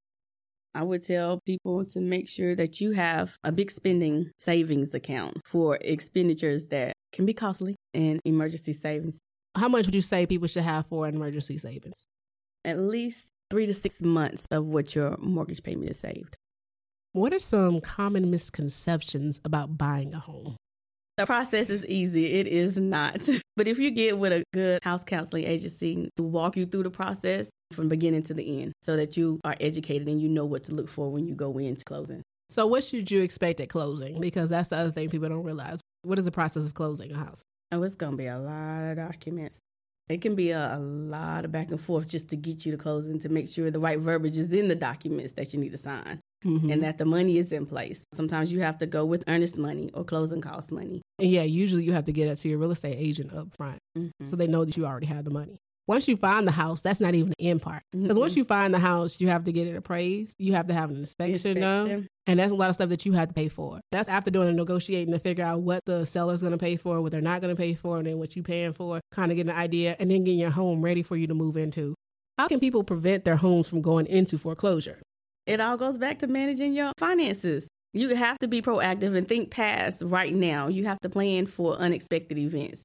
I 0.75 0.83
would 0.85 1.05
tell 1.05 1.41
people 1.45 1.85
to 1.87 2.01
make 2.01 2.29
sure 2.29 2.55
that 2.55 2.81
you 2.81 2.93
have 2.93 3.37
a 3.43 3.51
big 3.51 3.71
spending 3.71 4.31
savings 4.39 4.95
account 4.95 5.39
for 5.45 5.79
expenditures 5.81 6.67
that 6.67 6.95
can 7.13 7.27
be 7.27 7.35
costly 7.35 7.75
and 7.93 8.21
emergency 8.25 8.73
savings. 8.73 9.19
How 9.57 9.69
much 9.69 9.87
would 9.87 9.95
you 9.95 10.03
say 10.03 10.27
people 10.27 10.47
should 10.47 10.63
have 10.63 10.87
for 10.87 11.07
an 11.07 11.17
emergency 11.17 11.59
savings? 11.59 12.07
At 12.65 12.79
least 12.79 13.27
three 13.51 13.67
to 13.67 13.75
six 13.75 14.01
months 14.01 14.47
of 14.51 14.67
what 14.67 14.95
your 14.95 15.17
mortgage 15.19 15.63
payment 15.63 15.91
is 15.91 15.99
saved. 15.99 16.37
What 17.13 17.33
are 17.33 17.41
some 17.41 17.81
common 17.81 18.31
misconceptions 18.31 19.41
about 19.45 19.77
buying 19.77 20.15
a 20.15 20.21
home? 20.21 20.57
The 21.17 21.27
process 21.27 21.69
is 21.69 21.85
easy. 21.87 22.39
It 22.39 22.47
is 22.47 22.77
not. 22.77 23.21
But 23.57 23.69
if 23.69 23.79
you 23.79 23.91
get 23.91 24.17
with 24.17 24.33
a 24.33 24.43
good 24.55 24.83
house 24.83 25.05
counseling 25.05 25.45
agency 25.45 26.09
to 26.17 26.23
walk 26.23 26.57
you 26.57 26.65
through 26.65 26.85
the 26.85 26.91
process 26.91 27.51
from 27.73 27.91
beginning 27.91 28.23
to 28.23 28.33
the 28.33 28.63
end 28.63 28.73
so 28.81 28.97
that 28.97 29.19
you 29.19 29.39
are 29.45 29.55
educated 29.61 30.09
and 30.09 30.19
you 30.19 30.31
know 30.31 30.47
what 30.47 30.63
to 30.65 30.73
look 30.73 30.89
for 30.89 31.11
when 31.11 31.27
you 31.27 31.35
go 31.35 31.59
into 31.59 31.85
closing. 31.85 32.23
So, 32.49 32.67
what 32.67 32.85
should 32.85 33.11
you 33.11 33.21
expect 33.21 33.61
at 33.61 33.69
closing? 33.69 34.19
Because 34.19 34.49
that's 34.49 34.69
the 34.69 34.77
other 34.77 34.91
thing 34.91 35.11
people 35.11 35.29
don't 35.29 35.43
realize. 35.45 35.81
What 36.03 36.19
is 36.19 36.25
the 36.25 36.31
process 36.31 36.65
of 36.65 36.73
closing 36.73 37.13
a 37.13 37.19
house? 37.19 37.43
Oh, 37.71 37.83
it's 37.83 37.97
going 37.97 38.13
to 38.13 38.17
be 38.17 38.27
a 38.27 38.39
lot 38.39 38.93
of 38.93 38.97
documents. 38.97 39.59
It 40.11 40.21
can 40.23 40.35
be 40.35 40.51
a, 40.51 40.75
a 40.77 40.79
lot 40.79 41.45
of 41.45 41.53
back 41.53 41.71
and 41.71 41.81
forth 41.81 42.09
just 42.09 42.29
to 42.31 42.37
get 42.37 42.67
you 42.67 42.73
to 42.73 42.79
closing 42.79 43.21
to 43.21 43.29
make 43.29 43.47
sure 43.49 43.71
the 43.71 43.79
right 43.79 43.99
verbiage 43.99 44.37
is 44.37 44.53
in 44.53 44.67
the 44.69 44.75
documents 44.75 45.35
that 45.35 45.55
you 45.55 45.61
need 45.61 45.71
to 45.73 45.79
sign 45.79 46.21
Mhm. 46.45 46.73
and 46.73 46.83
that 46.83 46.99
the 46.99 47.05
money 47.05 47.37
is 47.39 47.53
in 47.53 47.65
place. 47.67 48.01
Sometimes 48.15 48.51
you 48.51 48.61
have 48.61 48.79
to 48.79 48.87
go 48.87 49.05
with 49.05 49.23
earnest 49.29 49.57
money 49.59 49.91
or 49.95 50.03
closing 50.05 50.41
cost 50.41 50.73
money. 50.73 51.03
And 51.21 51.31
yeah, 51.31 51.43
usually 51.43 51.85
you 51.85 51.93
have 51.93 52.07
to 52.07 52.13
get 52.13 52.29
it 52.29 52.37
to 52.37 52.49
your 52.49 52.59
real 52.59 52.71
estate 52.73 52.97
agent 52.99 53.33
up 53.33 53.53
front 53.55 53.79
Mhm. 53.97 54.11
so 54.25 54.35
they 54.37 54.47
know 54.49 54.65
that 54.65 54.77
you 54.77 54.85
already 54.87 55.07
have 55.07 55.25
the 55.25 55.31
money. 55.31 55.59
Once 55.91 56.07
you 56.07 56.17
find 56.17 56.47
the 56.47 56.53
house, 56.53 56.81
that's 56.81 57.01
not 57.01 57.17
even 57.17 57.33
the 57.37 57.49
end 57.49 57.61
part. 57.61 57.83
Because 57.91 58.17
once 58.17 58.37
you 58.37 58.45
find 58.45 58.73
the 58.73 58.79
house, 58.79 59.19
you 59.19 59.27
have 59.27 59.43
to 59.43 59.51
get 59.51 59.67
it 59.67 59.75
appraised. 59.75 60.37
You 60.39 60.53
have 60.53 60.69
to 60.69 60.73
have 60.73 60.89
an 60.89 60.97
inspection, 60.97 61.61
done, 61.61 61.81
Inspection. 61.81 62.09
and 62.29 62.39
that's 62.39 62.53
a 62.53 62.55
lot 62.55 62.69
of 62.69 62.77
stuff 62.77 62.91
that 62.91 63.05
you 63.05 63.11
have 63.11 63.27
to 63.27 63.35
pay 63.35 63.49
for. 63.49 63.81
That's 63.91 64.09
after 64.09 64.31
doing 64.31 64.47
a 64.51 64.53
negotiating 64.53 65.13
to 65.13 65.19
figure 65.19 65.45
out 65.45 65.63
what 65.63 65.85
the 65.87 66.05
seller's 66.05 66.43
going 66.43 66.53
to 66.53 66.59
pay 66.59 66.77
for, 66.77 67.03
what 67.03 67.11
they're 67.11 67.21
not 67.21 67.41
going 67.41 67.53
to 67.53 67.61
pay 67.61 67.75
for, 67.75 67.99
and 67.99 68.07
then 68.07 68.21
what 68.21 68.37
you're 68.37 68.45
paying 68.45 68.73
for. 68.73 69.01
Kind 69.11 69.33
of 69.33 69.37
getting 69.37 69.51
an 69.51 69.59
idea, 69.59 69.97
and 69.99 70.13
then 70.13 70.23
getting 70.23 70.39
your 70.39 70.51
home 70.51 70.81
ready 70.81 71.03
for 71.03 71.17
you 71.17 71.27
to 71.27 71.35
move 71.35 71.57
into. 71.57 71.97
How 72.39 72.47
can 72.47 72.61
people 72.61 72.85
prevent 72.85 73.25
their 73.25 73.35
homes 73.35 73.67
from 73.67 73.83
going 73.83 74.07
into 74.07 74.39
foreclosure? 74.39 75.03
It 75.47 75.61
all 75.61 75.77
goes 75.77 75.99
back 75.99 76.21
to 76.21 76.29
managing 76.29 76.73
your 76.73 76.93
finances. 76.99 77.67
You 77.95 78.15
have 78.15 78.39
to 78.39 78.47
be 78.47 78.63
proactive 78.63 79.17
and 79.17 79.27
think 79.27 79.51
past 79.51 80.03
right 80.03 80.33
now. 80.33 80.69
You 80.69 80.85
have 80.85 81.01
to 81.01 81.09
plan 81.09 81.47
for 81.47 81.75
unexpected 81.75 82.39
events. 82.39 82.83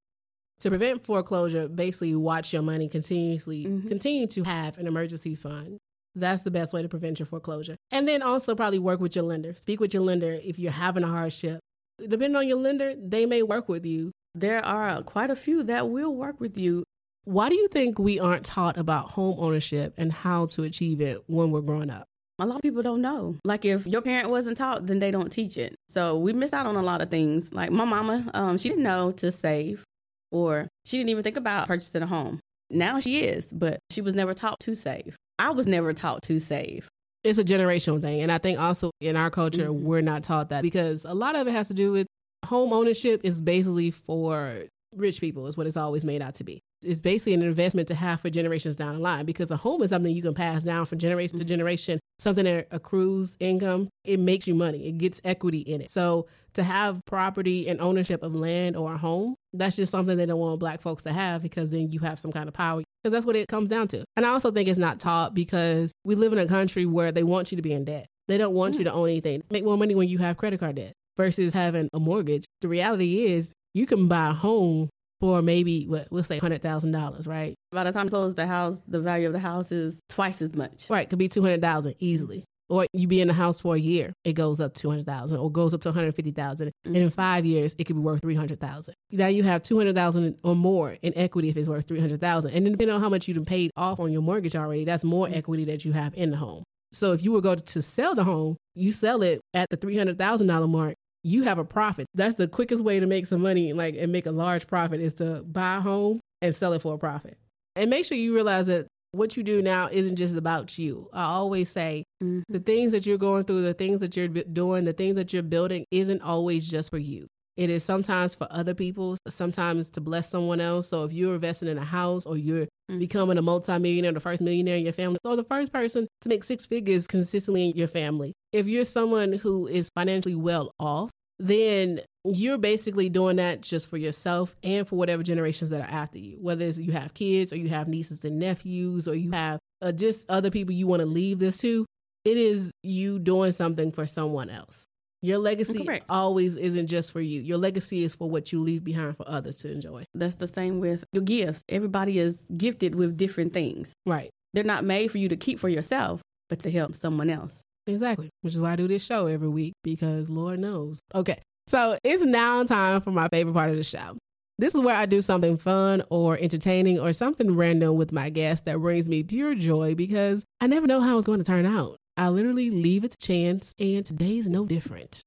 To 0.66 0.72
prevent 0.72 1.04
foreclosure, 1.04 1.68
basically 1.68 2.16
watch 2.16 2.52
your 2.52 2.64
money 2.64 2.90
continuously, 2.90 3.66
Mhm. 3.66 3.88
continue 3.88 4.26
to 4.26 4.42
have 4.46 4.80
an 4.80 4.88
emergency 4.88 5.36
fund. 5.36 5.78
That's 6.16 6.42
the 6.42 6.50
best 6.50 6.74
way 6.74 6.82
to 6.82 6.90
prevent 6.90 7.20
your 7.20 7.28
foreclosure. 7.28 7.76
And 7.92 8.08
then 8.08 8.24
also 8.24 8.56
probably 8.56 8.80
work 8.80 9.00
with 9.00 9.16
your 9.16 9.26
lender. 9.26 9.54
Speak 9.54 9.80
with 9.80 9.94
your 9.94 10.02
lender 10.02 10.40
if 10.44 10.58
you're 10.58 10.72
having 10.72 11.04
a 11.04 11.08
hardship. 11.08 11.60
Depending 12.00 12.36
on 12.36 12.48
your 12.48 12.58
lender, 12.58 12.96
they 12.96 13.28
may 13.28 13.44
work 13.44 13.70
with 13.70 13.86
you. 13.86 14.10
There 14.34 14.66
are 14.66 15.04
quite 15.04 15.30
a 15.30 15.36
few 15.36 15.62
that 15.66 15.88
will 15.92 16.16
work 16.16 16.40
with 16.42 16.58
you. 16.58 16.84
Why 17.26 17.50
do 17.50 17.56
you 17.56 17.68
think 17.68 18.00
we 18.00 18.20
aren't 18.20 18.46
taught 18.46 18.76
about 18.76 19.12
home 19.12 19.36
ownership 19.38 19.94
and 19.98 20.12
how 20.12 20.48
to 20.48 20.64
achieve 20.64 21.00
it 21.00 21.24
when 21.28 21.52
we're 21.52 21.62
growing 21.62 21.92
up? 21.92 22.08
A 22.40 22.46
lot 22.48 22.56
of 22.56 22.62
people 22.64 22.82
don't 22.82 23.02
know. 23.04 23.38
Like 23.46 23.66
if 23.66 23.86
your 23.86 24.02
parent 24.02 24.32
wasn't 24.32 24.58
taught, 24.58 24.88
then 24.88 24.98
they 24.98 25.12
don't 25.12 25.32
teach 25.32 25.58
it. 25.58 25.76
So 25.90 26.18
we 26.18 26.34
miss 26.34 26.54
out 26.54 26.66
on 26.66 26.76
a 26.76 26.82
lot 26.82 27.02
of 27.02 27.12
things. 27.12 27.54
Like 27.54 27.72
my 27.72 27.86
mama, 27.86 28.32
um, 28.34 28.58
she 28.58 28.70
didn't 28.70 28.84
know 28.84 29.12
to 29.12 29.32
save, 29.32 29.84
or 30.32 30.68
she 30.86 30.98
didn't 30.98 31.10
even 31.10 31.24
think 31.24 31.38
about 31.38 31.68
purchasing 31.68 32.02
a 32.02 32.08
home. 32.08 32.40
Now 32.70 33.00
she 33.00 33.20
is, 33.24 33.46
but 33.52 33.80
she 33.92 34.02
was 34.02 34.16
never 34.16 34.34
taught 34.34 34.60
to 34.62 34.76
save. 34.76 35.16
I 35.38 35.52
was 35.52 35.68
never 35.68 35.94
taught 35.94 36.24
to 36.24 36.40
save. 36.40 36.88
It's 37.24 37.40
a 37.40 37.44
generational 37.44 38.02
thing. 38.02 38.22
And 38.22 38.32
I 38.32 38.38
think 38.38 38.60
also 38.60 38.92
in 39.02 39.16
our 39.16 39.30
culture, 39.30 39.70
Mhm. 39.70 39.82
we're 39.82 40.02
not 40.02 40.24
taught 40.24 40.50
that 40.50 40.62
because 40.62 41.06
a 41.06 41.14
lot 41.14 41.36
of 41.36 41.48
it 41.48 41.52
has 41.52 41.68
to 41.70 41.74
do 41.74 41.92
with 41.92 42.08
home 42.46 42.72
ownership 42.74 43.22
is 43.24 43.40
basically 43.40 43.92
for 43.92 44.64
rich 44.96 45.20
people, 45.20 45.48
is 45.48 45.58
what 45.58 45.68
it's 45.68 45.78
always 45.78 46.04
made 46.04 46.22
out 46.22 46.36
to 46.36 46.44
be. 46.44 46.62
It's 46.86 47.02
basically 47.02 47.34
an 47.34 47.42
investment 47.42 47.88
to 47.90 47.96
have 47.96 48.22
for 48.22 48.30
generations 48.30 48.76
down 48.76 48.96
the 48.96 49.02
line 49.02 49.26
because 49.26 49.52
a 49.52 49.58
home 49.58 49.82
is 49.82 49.90
something 49.90 50.14
you 50.14 50.22
can 50.22 50.34
pass 50.34 50.64
down 50.64 50.86
from 50.86 51.00
generation 51.00 51.38
to 51.38 51.44
mm-hmm. 51.44 51.50
generation, 51.50 52.00
something 52.20 52.46
that 52.46 52.68
accrues 52.72 53.36
income. 53.40 53.90
It 54.04 54.20
makes 54.20 54.48
you 54.48 54.54
money, 54.54 54.88
it 54.88 54.98
gets 54.98 55.20
equity 55.24 55.60
in 55.60 55.82
it. 55.82 55.92
So 55.92 56.28
to 56.54 56.64
have 56.64 57.02
property 57.06 57.68
and 57.68 57.82
ownership 57.82 58.24
of 58.24 58.36
land 58.36 58.76
or 58.76 58.94
a 58.94 58.98
home, 58.98 59.36
that's 59.54 59.76
just 59.76 59.92
something 59.92 60.18
they 60.18 60.26
don't 60.26 60.40
want 60.40 60.60
black 60.60 60.82
folks 60.82 61.04
to 61.04 61.14
have 61.14 61.42
because 61.42 61.70
then 61.70 61.92
you 61.92 62.00
have 62.00 62.20
some 62.20 62.32
kind 62.32 62.48
of 62.48 62.54
power. 62.54 62.82
Because 63.04 63.14
that's 63.14 63.26
what 63.26 63.36
it 63.36 63.48
comes 63.48 63.70
down 63.70 63.88
to. 63.90 64.04
And 64.16 64.26
I 64.26 64.30
also 64.30 64.52
think 64.52 64.70
it's 64.70 64.80
not 64.80 65.00
taught 65.00 65.34
because 65.34 65.92
we 66.04 66.16
live 66.16 66.34
in 66.34 66.40
a 66.40 66.48
country 66.48 66.86
where 66.86 67.12
they 67.12 67.24
want 67.24 67.52
you 67.52 67.56
to 67.56 67.62
be 67.62 67.74
in 67.74 67.86
debt. 67.86 68.08
They 68.28 68.38
don't 68.38 68.54
want 68.54 68.76
you 68.78 68.84
to 68.86 68.94
own 68.94 69.10
anything. 69.10 69.44
Make 69.52 69.64
more 69.64 69.78
money 69.78 69.96
when 69.96 70.08
you 70.08 70.18
have 70.20 70.38
credit 70.38 70.60
card 70.60 70.76
debt 70.76 70.94
versus 71.18 71.54
having 71.54 71.90
a 71.94 72.00
mortgage. 72.00 72.46
The 72.62 72.68
reality 72.68 73.26
is 73.26 73.54
you 73.74 73.86
can 73.86 74.08
buy 74.08 74.30
a 74.30 74.34
home 74.34 74.90
for 75.20 75.42
maybe 75.42 75.86
what 75.88 76.08
we'll 76.12 76.24
say 76.24 76.38
hundred 76.38 76.62
thousand 76.62 76.92
dollars, 76.92 77.28
right? 77.28 77.56
By 77.72 77.84
the 77.84 77.92
time 77.92 78.06
you 78.06 78.10
close 78.10 78.36
the 78.36 78.48
house, 78.48 78.82
the 78.88 79.00
value 79.00 79.28
of 79.28 79.34
the 79.34 79.40
house 79.40 79.72
is 79.72 80.00
twice 80.10 80.42
as 80.42 80.56
much. 80.56 80.90
Right, 80.90 81.10
could 81.10 81.20
be 81.20 81.28
two 81.28 81.42
hundred 81.42 81.62
thousand 81.62 81.96
easily. 82.00 82.44
Or 82.68 82.88
you 82.94 83.08
be 83.08 83.22
in 83.22 83.28
the 83.28 83.34
house 83.34 83.62
for 83.62 83.76
a 83.76 83.80
year, 83.80 84.12
it 84.24 84.34
goes 84.34 84.60
up 84.60 84.74
two 84.74 84.90
hundred 84.90 85.06
thousand, 85.06 85.38
or 85.38 85.52
goes 85.52 85.74
up 85.74 85.82
to 85.84 85.90
one 85.90 85.96
hundred 85.96 86.16
fifty 86.16 86.32
thousand. 86.32 86.72
And 86.84 86.98
in 86.98 87.08
mm-hmm. 87.08 87.16
five 87.16 87.46
years, 87.46 87.76
it 87.78 87.84
could 87.84 87.96
be 87.96 88.02
worth 88.02 88.22
three 88.22 88.34
hundred 88.34 88.60
thousand. 88.60 88.96
Now 89.12 89.28
you 89.28 89.44
have 89.44 89.62
two 89.62 89.78
hundred 89.78 89.94
thousand 89.94 90.38
or 90.44 90.56
more 90.56 90.98
in 91.04 91.16
equity 91.16 91.50
if 91.50 91.58
it's 91.58 91.70
worth 91.70 91.88
three 91.88 92.00
hundred 92.00 92.20
thousand. 92.22 92.52
And 92.52 92.66
then 92.66 92.72
depending 92.72 92.96
on 92.96 93.02
how 93.02 93.10
much 93.10 93.28
you've 93.28 93.46
paid 93.46 93.70
off 93.78 94.00
on 94.00 94.12
your 94.12 94.24
mortgage 94.24 94.56
already, 94.56 94.84
that's 94.84 95.04
more 95.04 95.28
mm-hmm. 95.28 95.38
equity 95.38 95.66
that 95.66 95.86
you 95.86 95.92
have 95.92 96.16
in 96.16 96.32
the 96.32 96.38
home. 96.38 96.64
So 96.92 97.12
if 97.12 97.24
you 97.24 97.34
were 97.34 97.42
going 97.42 97.60
to 97.60 97.82
sell 97.82 98.16
the 98.16 98.24
home, 98.24 98.58
you 98.74 98.92
sell 98.92 99.22
it 99.22 99.42
at 99.54 99.70
the 99.70 99.78
three 99.78 99.98
hundred 99.98 100.18
thousand 100.18 100.48
dollar 100.48 100.68
mark. 100.68 100.96
You 101.28 101.42
have 101.42 101.58
a 101.58 101.66
profit. 101.66 102.06
That's 102.14 102.36
the 102.36 102.48
quickest 102.48 102.84
way 102.84 103.00
to 103.00 103.08
make 103.08 103.26
some 103.26 103.42
money, 103.42 103.74
like 103.74 103.96
and 103.98 104.12
make 104.12 104.28
a 104.28 104.32
large 104.32 104.68
profit, 104.68 105.02
is 105.02 105.16
to 105.16 105.42
buy 105.42 105.78
a 105.78 105.80
home 105.82 106.20
and 106.44 106.56
sell 106.56 106.72
it 106.74 106.84
for 106.84 106.94
a 106.94 107.00
profit. 107.00 107.40
And 107.76 107.90
make 107.90 108.06
sure 108.06 108.16
you 108.16 108.36
realize 108.36 108.68
that 108.68 108.86
what 109.12 109.36
you 109.36 109.42
do 109.42 109.60
now 109.64 109.90
isn't 109.92 110.18
just 110.18 110.36
about 110.36 110.78
you. 110.78 111.10
I 111.14 111.24
always 111.24 111.70
say 111.70 112.04
Mhm. 112.22 112.44
the 112.48 112.60
things 112.60 112.92
that 112.92 113.08
you're 113.08 113.18
going 113.18 113.46
through, 113.46 113.64
the 113.64 113.74
things 113.74 114.02
that 114.02 114.16
you're 114.16 114.28
doing, 114.28 114.86
the 114.86 114.94
things 114.94 115.16
that 115.16 115.34
you're 115.34 115.42
building 115.42 115.84
isn't 115.90 116.22
always 116.22 116.68
just 116.68 116.92
for 116.92 117.00
you. 117.00 117.26
It 117.58 117.70
is 117.70 117.84
sometimes 117.84 118.36
for 118.36 118.48
other 118.52 118.74
people, 118.76 119.16
sometimes 119.30 119.90
to 119.92 120.02
bless 120.02 120.30
someone 120.30 120.60
else. 120.60 120.90
So 120.90 121.06
if 121.06 121.14
you're 121.14 121.36
investing 121.36 121.70
in 121.70 121.78
a 121.78 121.86
house 121.86 122.26
or 122.26 122.38
you're 122.38 122.68
Mhm. 122.92 123.00
becoming 123.00 123.38
a 123.38 123.42
multimillionaire, 123.42 124.12
the 124.12 124.20
first 124.20 124.42
millionaire 124.42 124.76
in 124.78 124.84
your 124.84 124.94
family, 124.94 125.18
or 125.24 125.38
the 125.38 125.44
first 125.44 125.72
person 125.72 126.06
to 126.22 126.30
make 126.30 126.44
six 126.44 126.66
figures 126.66 127.08
consistently 127.08 127.70
in 127.70 127.78
your 127.78 127.88
family, 127.88 128.34
if 128.52 128.68
you're 128.68 128.84
someone 128.84 129.32
who 129.34 129.68
is 129.68 129.90
financially 129.96 130.36
well 130.36 130.70
off, 130.80 131.10
then 131.40 132.02
you're 132.24 132.58
basically 132.58 133.10
doing 133.10 133.36
that 133.38 133.62
just 133.62 133.88
for 133.88 133.98
yourself 133.98 134.56
and 134.64 134.88
for 134.88 134.96
whatever 134.96 135.22
generations 135.22 135.70
that 135.70 135.82
are 135.82 135.94
after 135.94 136.18
you. 136.18 136.38
Whether 136.40 136.66
it's 136.66 136.78
you 136.78 136.92
have 136.94 137.14
kids 137.14 137.54
or 137.54 137.58
you 137.58 137.70
have 137.70 137.88
nieces 137.88 138.26
and 138.26 138.40
nephews 138.40 139.08
or 139.08 139.16
you 139.16 139.32
have 139.32 139.60
uh, 139.82 139.92
just 139.92 140.26
other 140.30 140.50
people 140.50 140.74
you 140.74 140.88
want 140.88 141.02
to 141.02 141.06
leave 141.06 141.40
this 141.40 141.58
to, 141.60 141.86
it 142.24 142.38
is 142.38 142.72
you 142.82 143.20
doing 143.20 143.52
something 143.52 143.92
for 143.92 144.08
someone 144.08 144.50
else. 144.50 144.88
Your 145.22 145.38
legacy 145.40 145.84
Correct. 145.84 146.06
always 146.08 146.56
isn't 146.56 146.88
just 146.88 147.12
for 147.12 147.22
you. 147.22 147.42
Your 147.42 147.58
legacy 147.58 148.04
is 148.04 148.14
for 148.14 148.30
what 148.30 148.52
you 148.52 148.62
leave 148.62 148.84
behind 148.84 149.18
for 149.18 149.28
others 149.28 149.58
to 149.58 149.72
enjoy. 149.72 150.04
That's 150.14 150.36
the 150.36 150.48
same 150.48 150.80
with 150.80 151.04
your 151.14 151.24
gifts. 151.24 151.64
Everybody 151.68 152.20
is 152.20 152.44
gifted 152.56 152.96
with 152.96 153.18
different 153.18 153.54
things. 153.54 153.94
Right. 154.06 154.30
They're 154.54 154.64
not 154.64 154.84
made 154.84 155.12
for 155.12 155.18
you 155.18 155.28
to 155.30 155.36
keep 155.36 155.60
for 155.60 155.70
yourself, 155.70 156.22
but 156.48 156.60
to 156.60 156.72
help 156.72 156.96
someone 156.96 157.30
else. 157.30 157.62
Exactly. 157.88 158.30
Which 158.42 158.56
is 158.56 158.60
why 158.60 158.74
I 158.74 158.76
do 158.76 158.88
this 158.88 159.04
show 159.04 159.28
every 159.28 159.48
week 159.48 159.74
because 159.84 160.30
Lord 160.30 160.60
knows. 160.60 161.00
Okay. 161.14 161.40
So 161.68 161.98
it's 162.04 162.24
now 162.24 162.64
time 162.64 163.02
for 163.02 163.12
my 163.12 163.28
favorite 163.28 163.54
part 163.54 163.70
of 163.70 163.76
the 163.76 163.84
show. 163.84 164.18
This 164.58 164.74
is 164.74 164.82
where 164.82 164.96
I 164.96 165.06
do 165.06 165.22
something 165.22 165.58
fun 165.58 166.04
or 166.10 166.38
entertaining 166.40 167.00
or 167.00 167.12
something 167.12 167.56
random 167.56 167.98
with 167.98 168.14
my 168.14 168.30
guests 168.30 168.64
that 168.66 168.78
brings 168.80 169.10
me 169.10 169.24
pure 169.24 169.54
joy 169.54 169.96
because 169.96 170.46
I 170.62 170.68
never 170.68 170.88
know 170.88 171.02
how 171.02 171.18
it's 171.18 171.26
going 171.26 171.40
to 171.40 171.46
turn 171.46 171.66
out. 171.66 171.98
I 172.16 172.30
literally 172.30 172.72
leave 172.72 173.04
it 173.04 173.12
to 173.12 173.18
chance, 173.18 173.74
and 173.78 174.06
today's 174.06 174.48
no 174.48 174.66
different. 174.66 175.22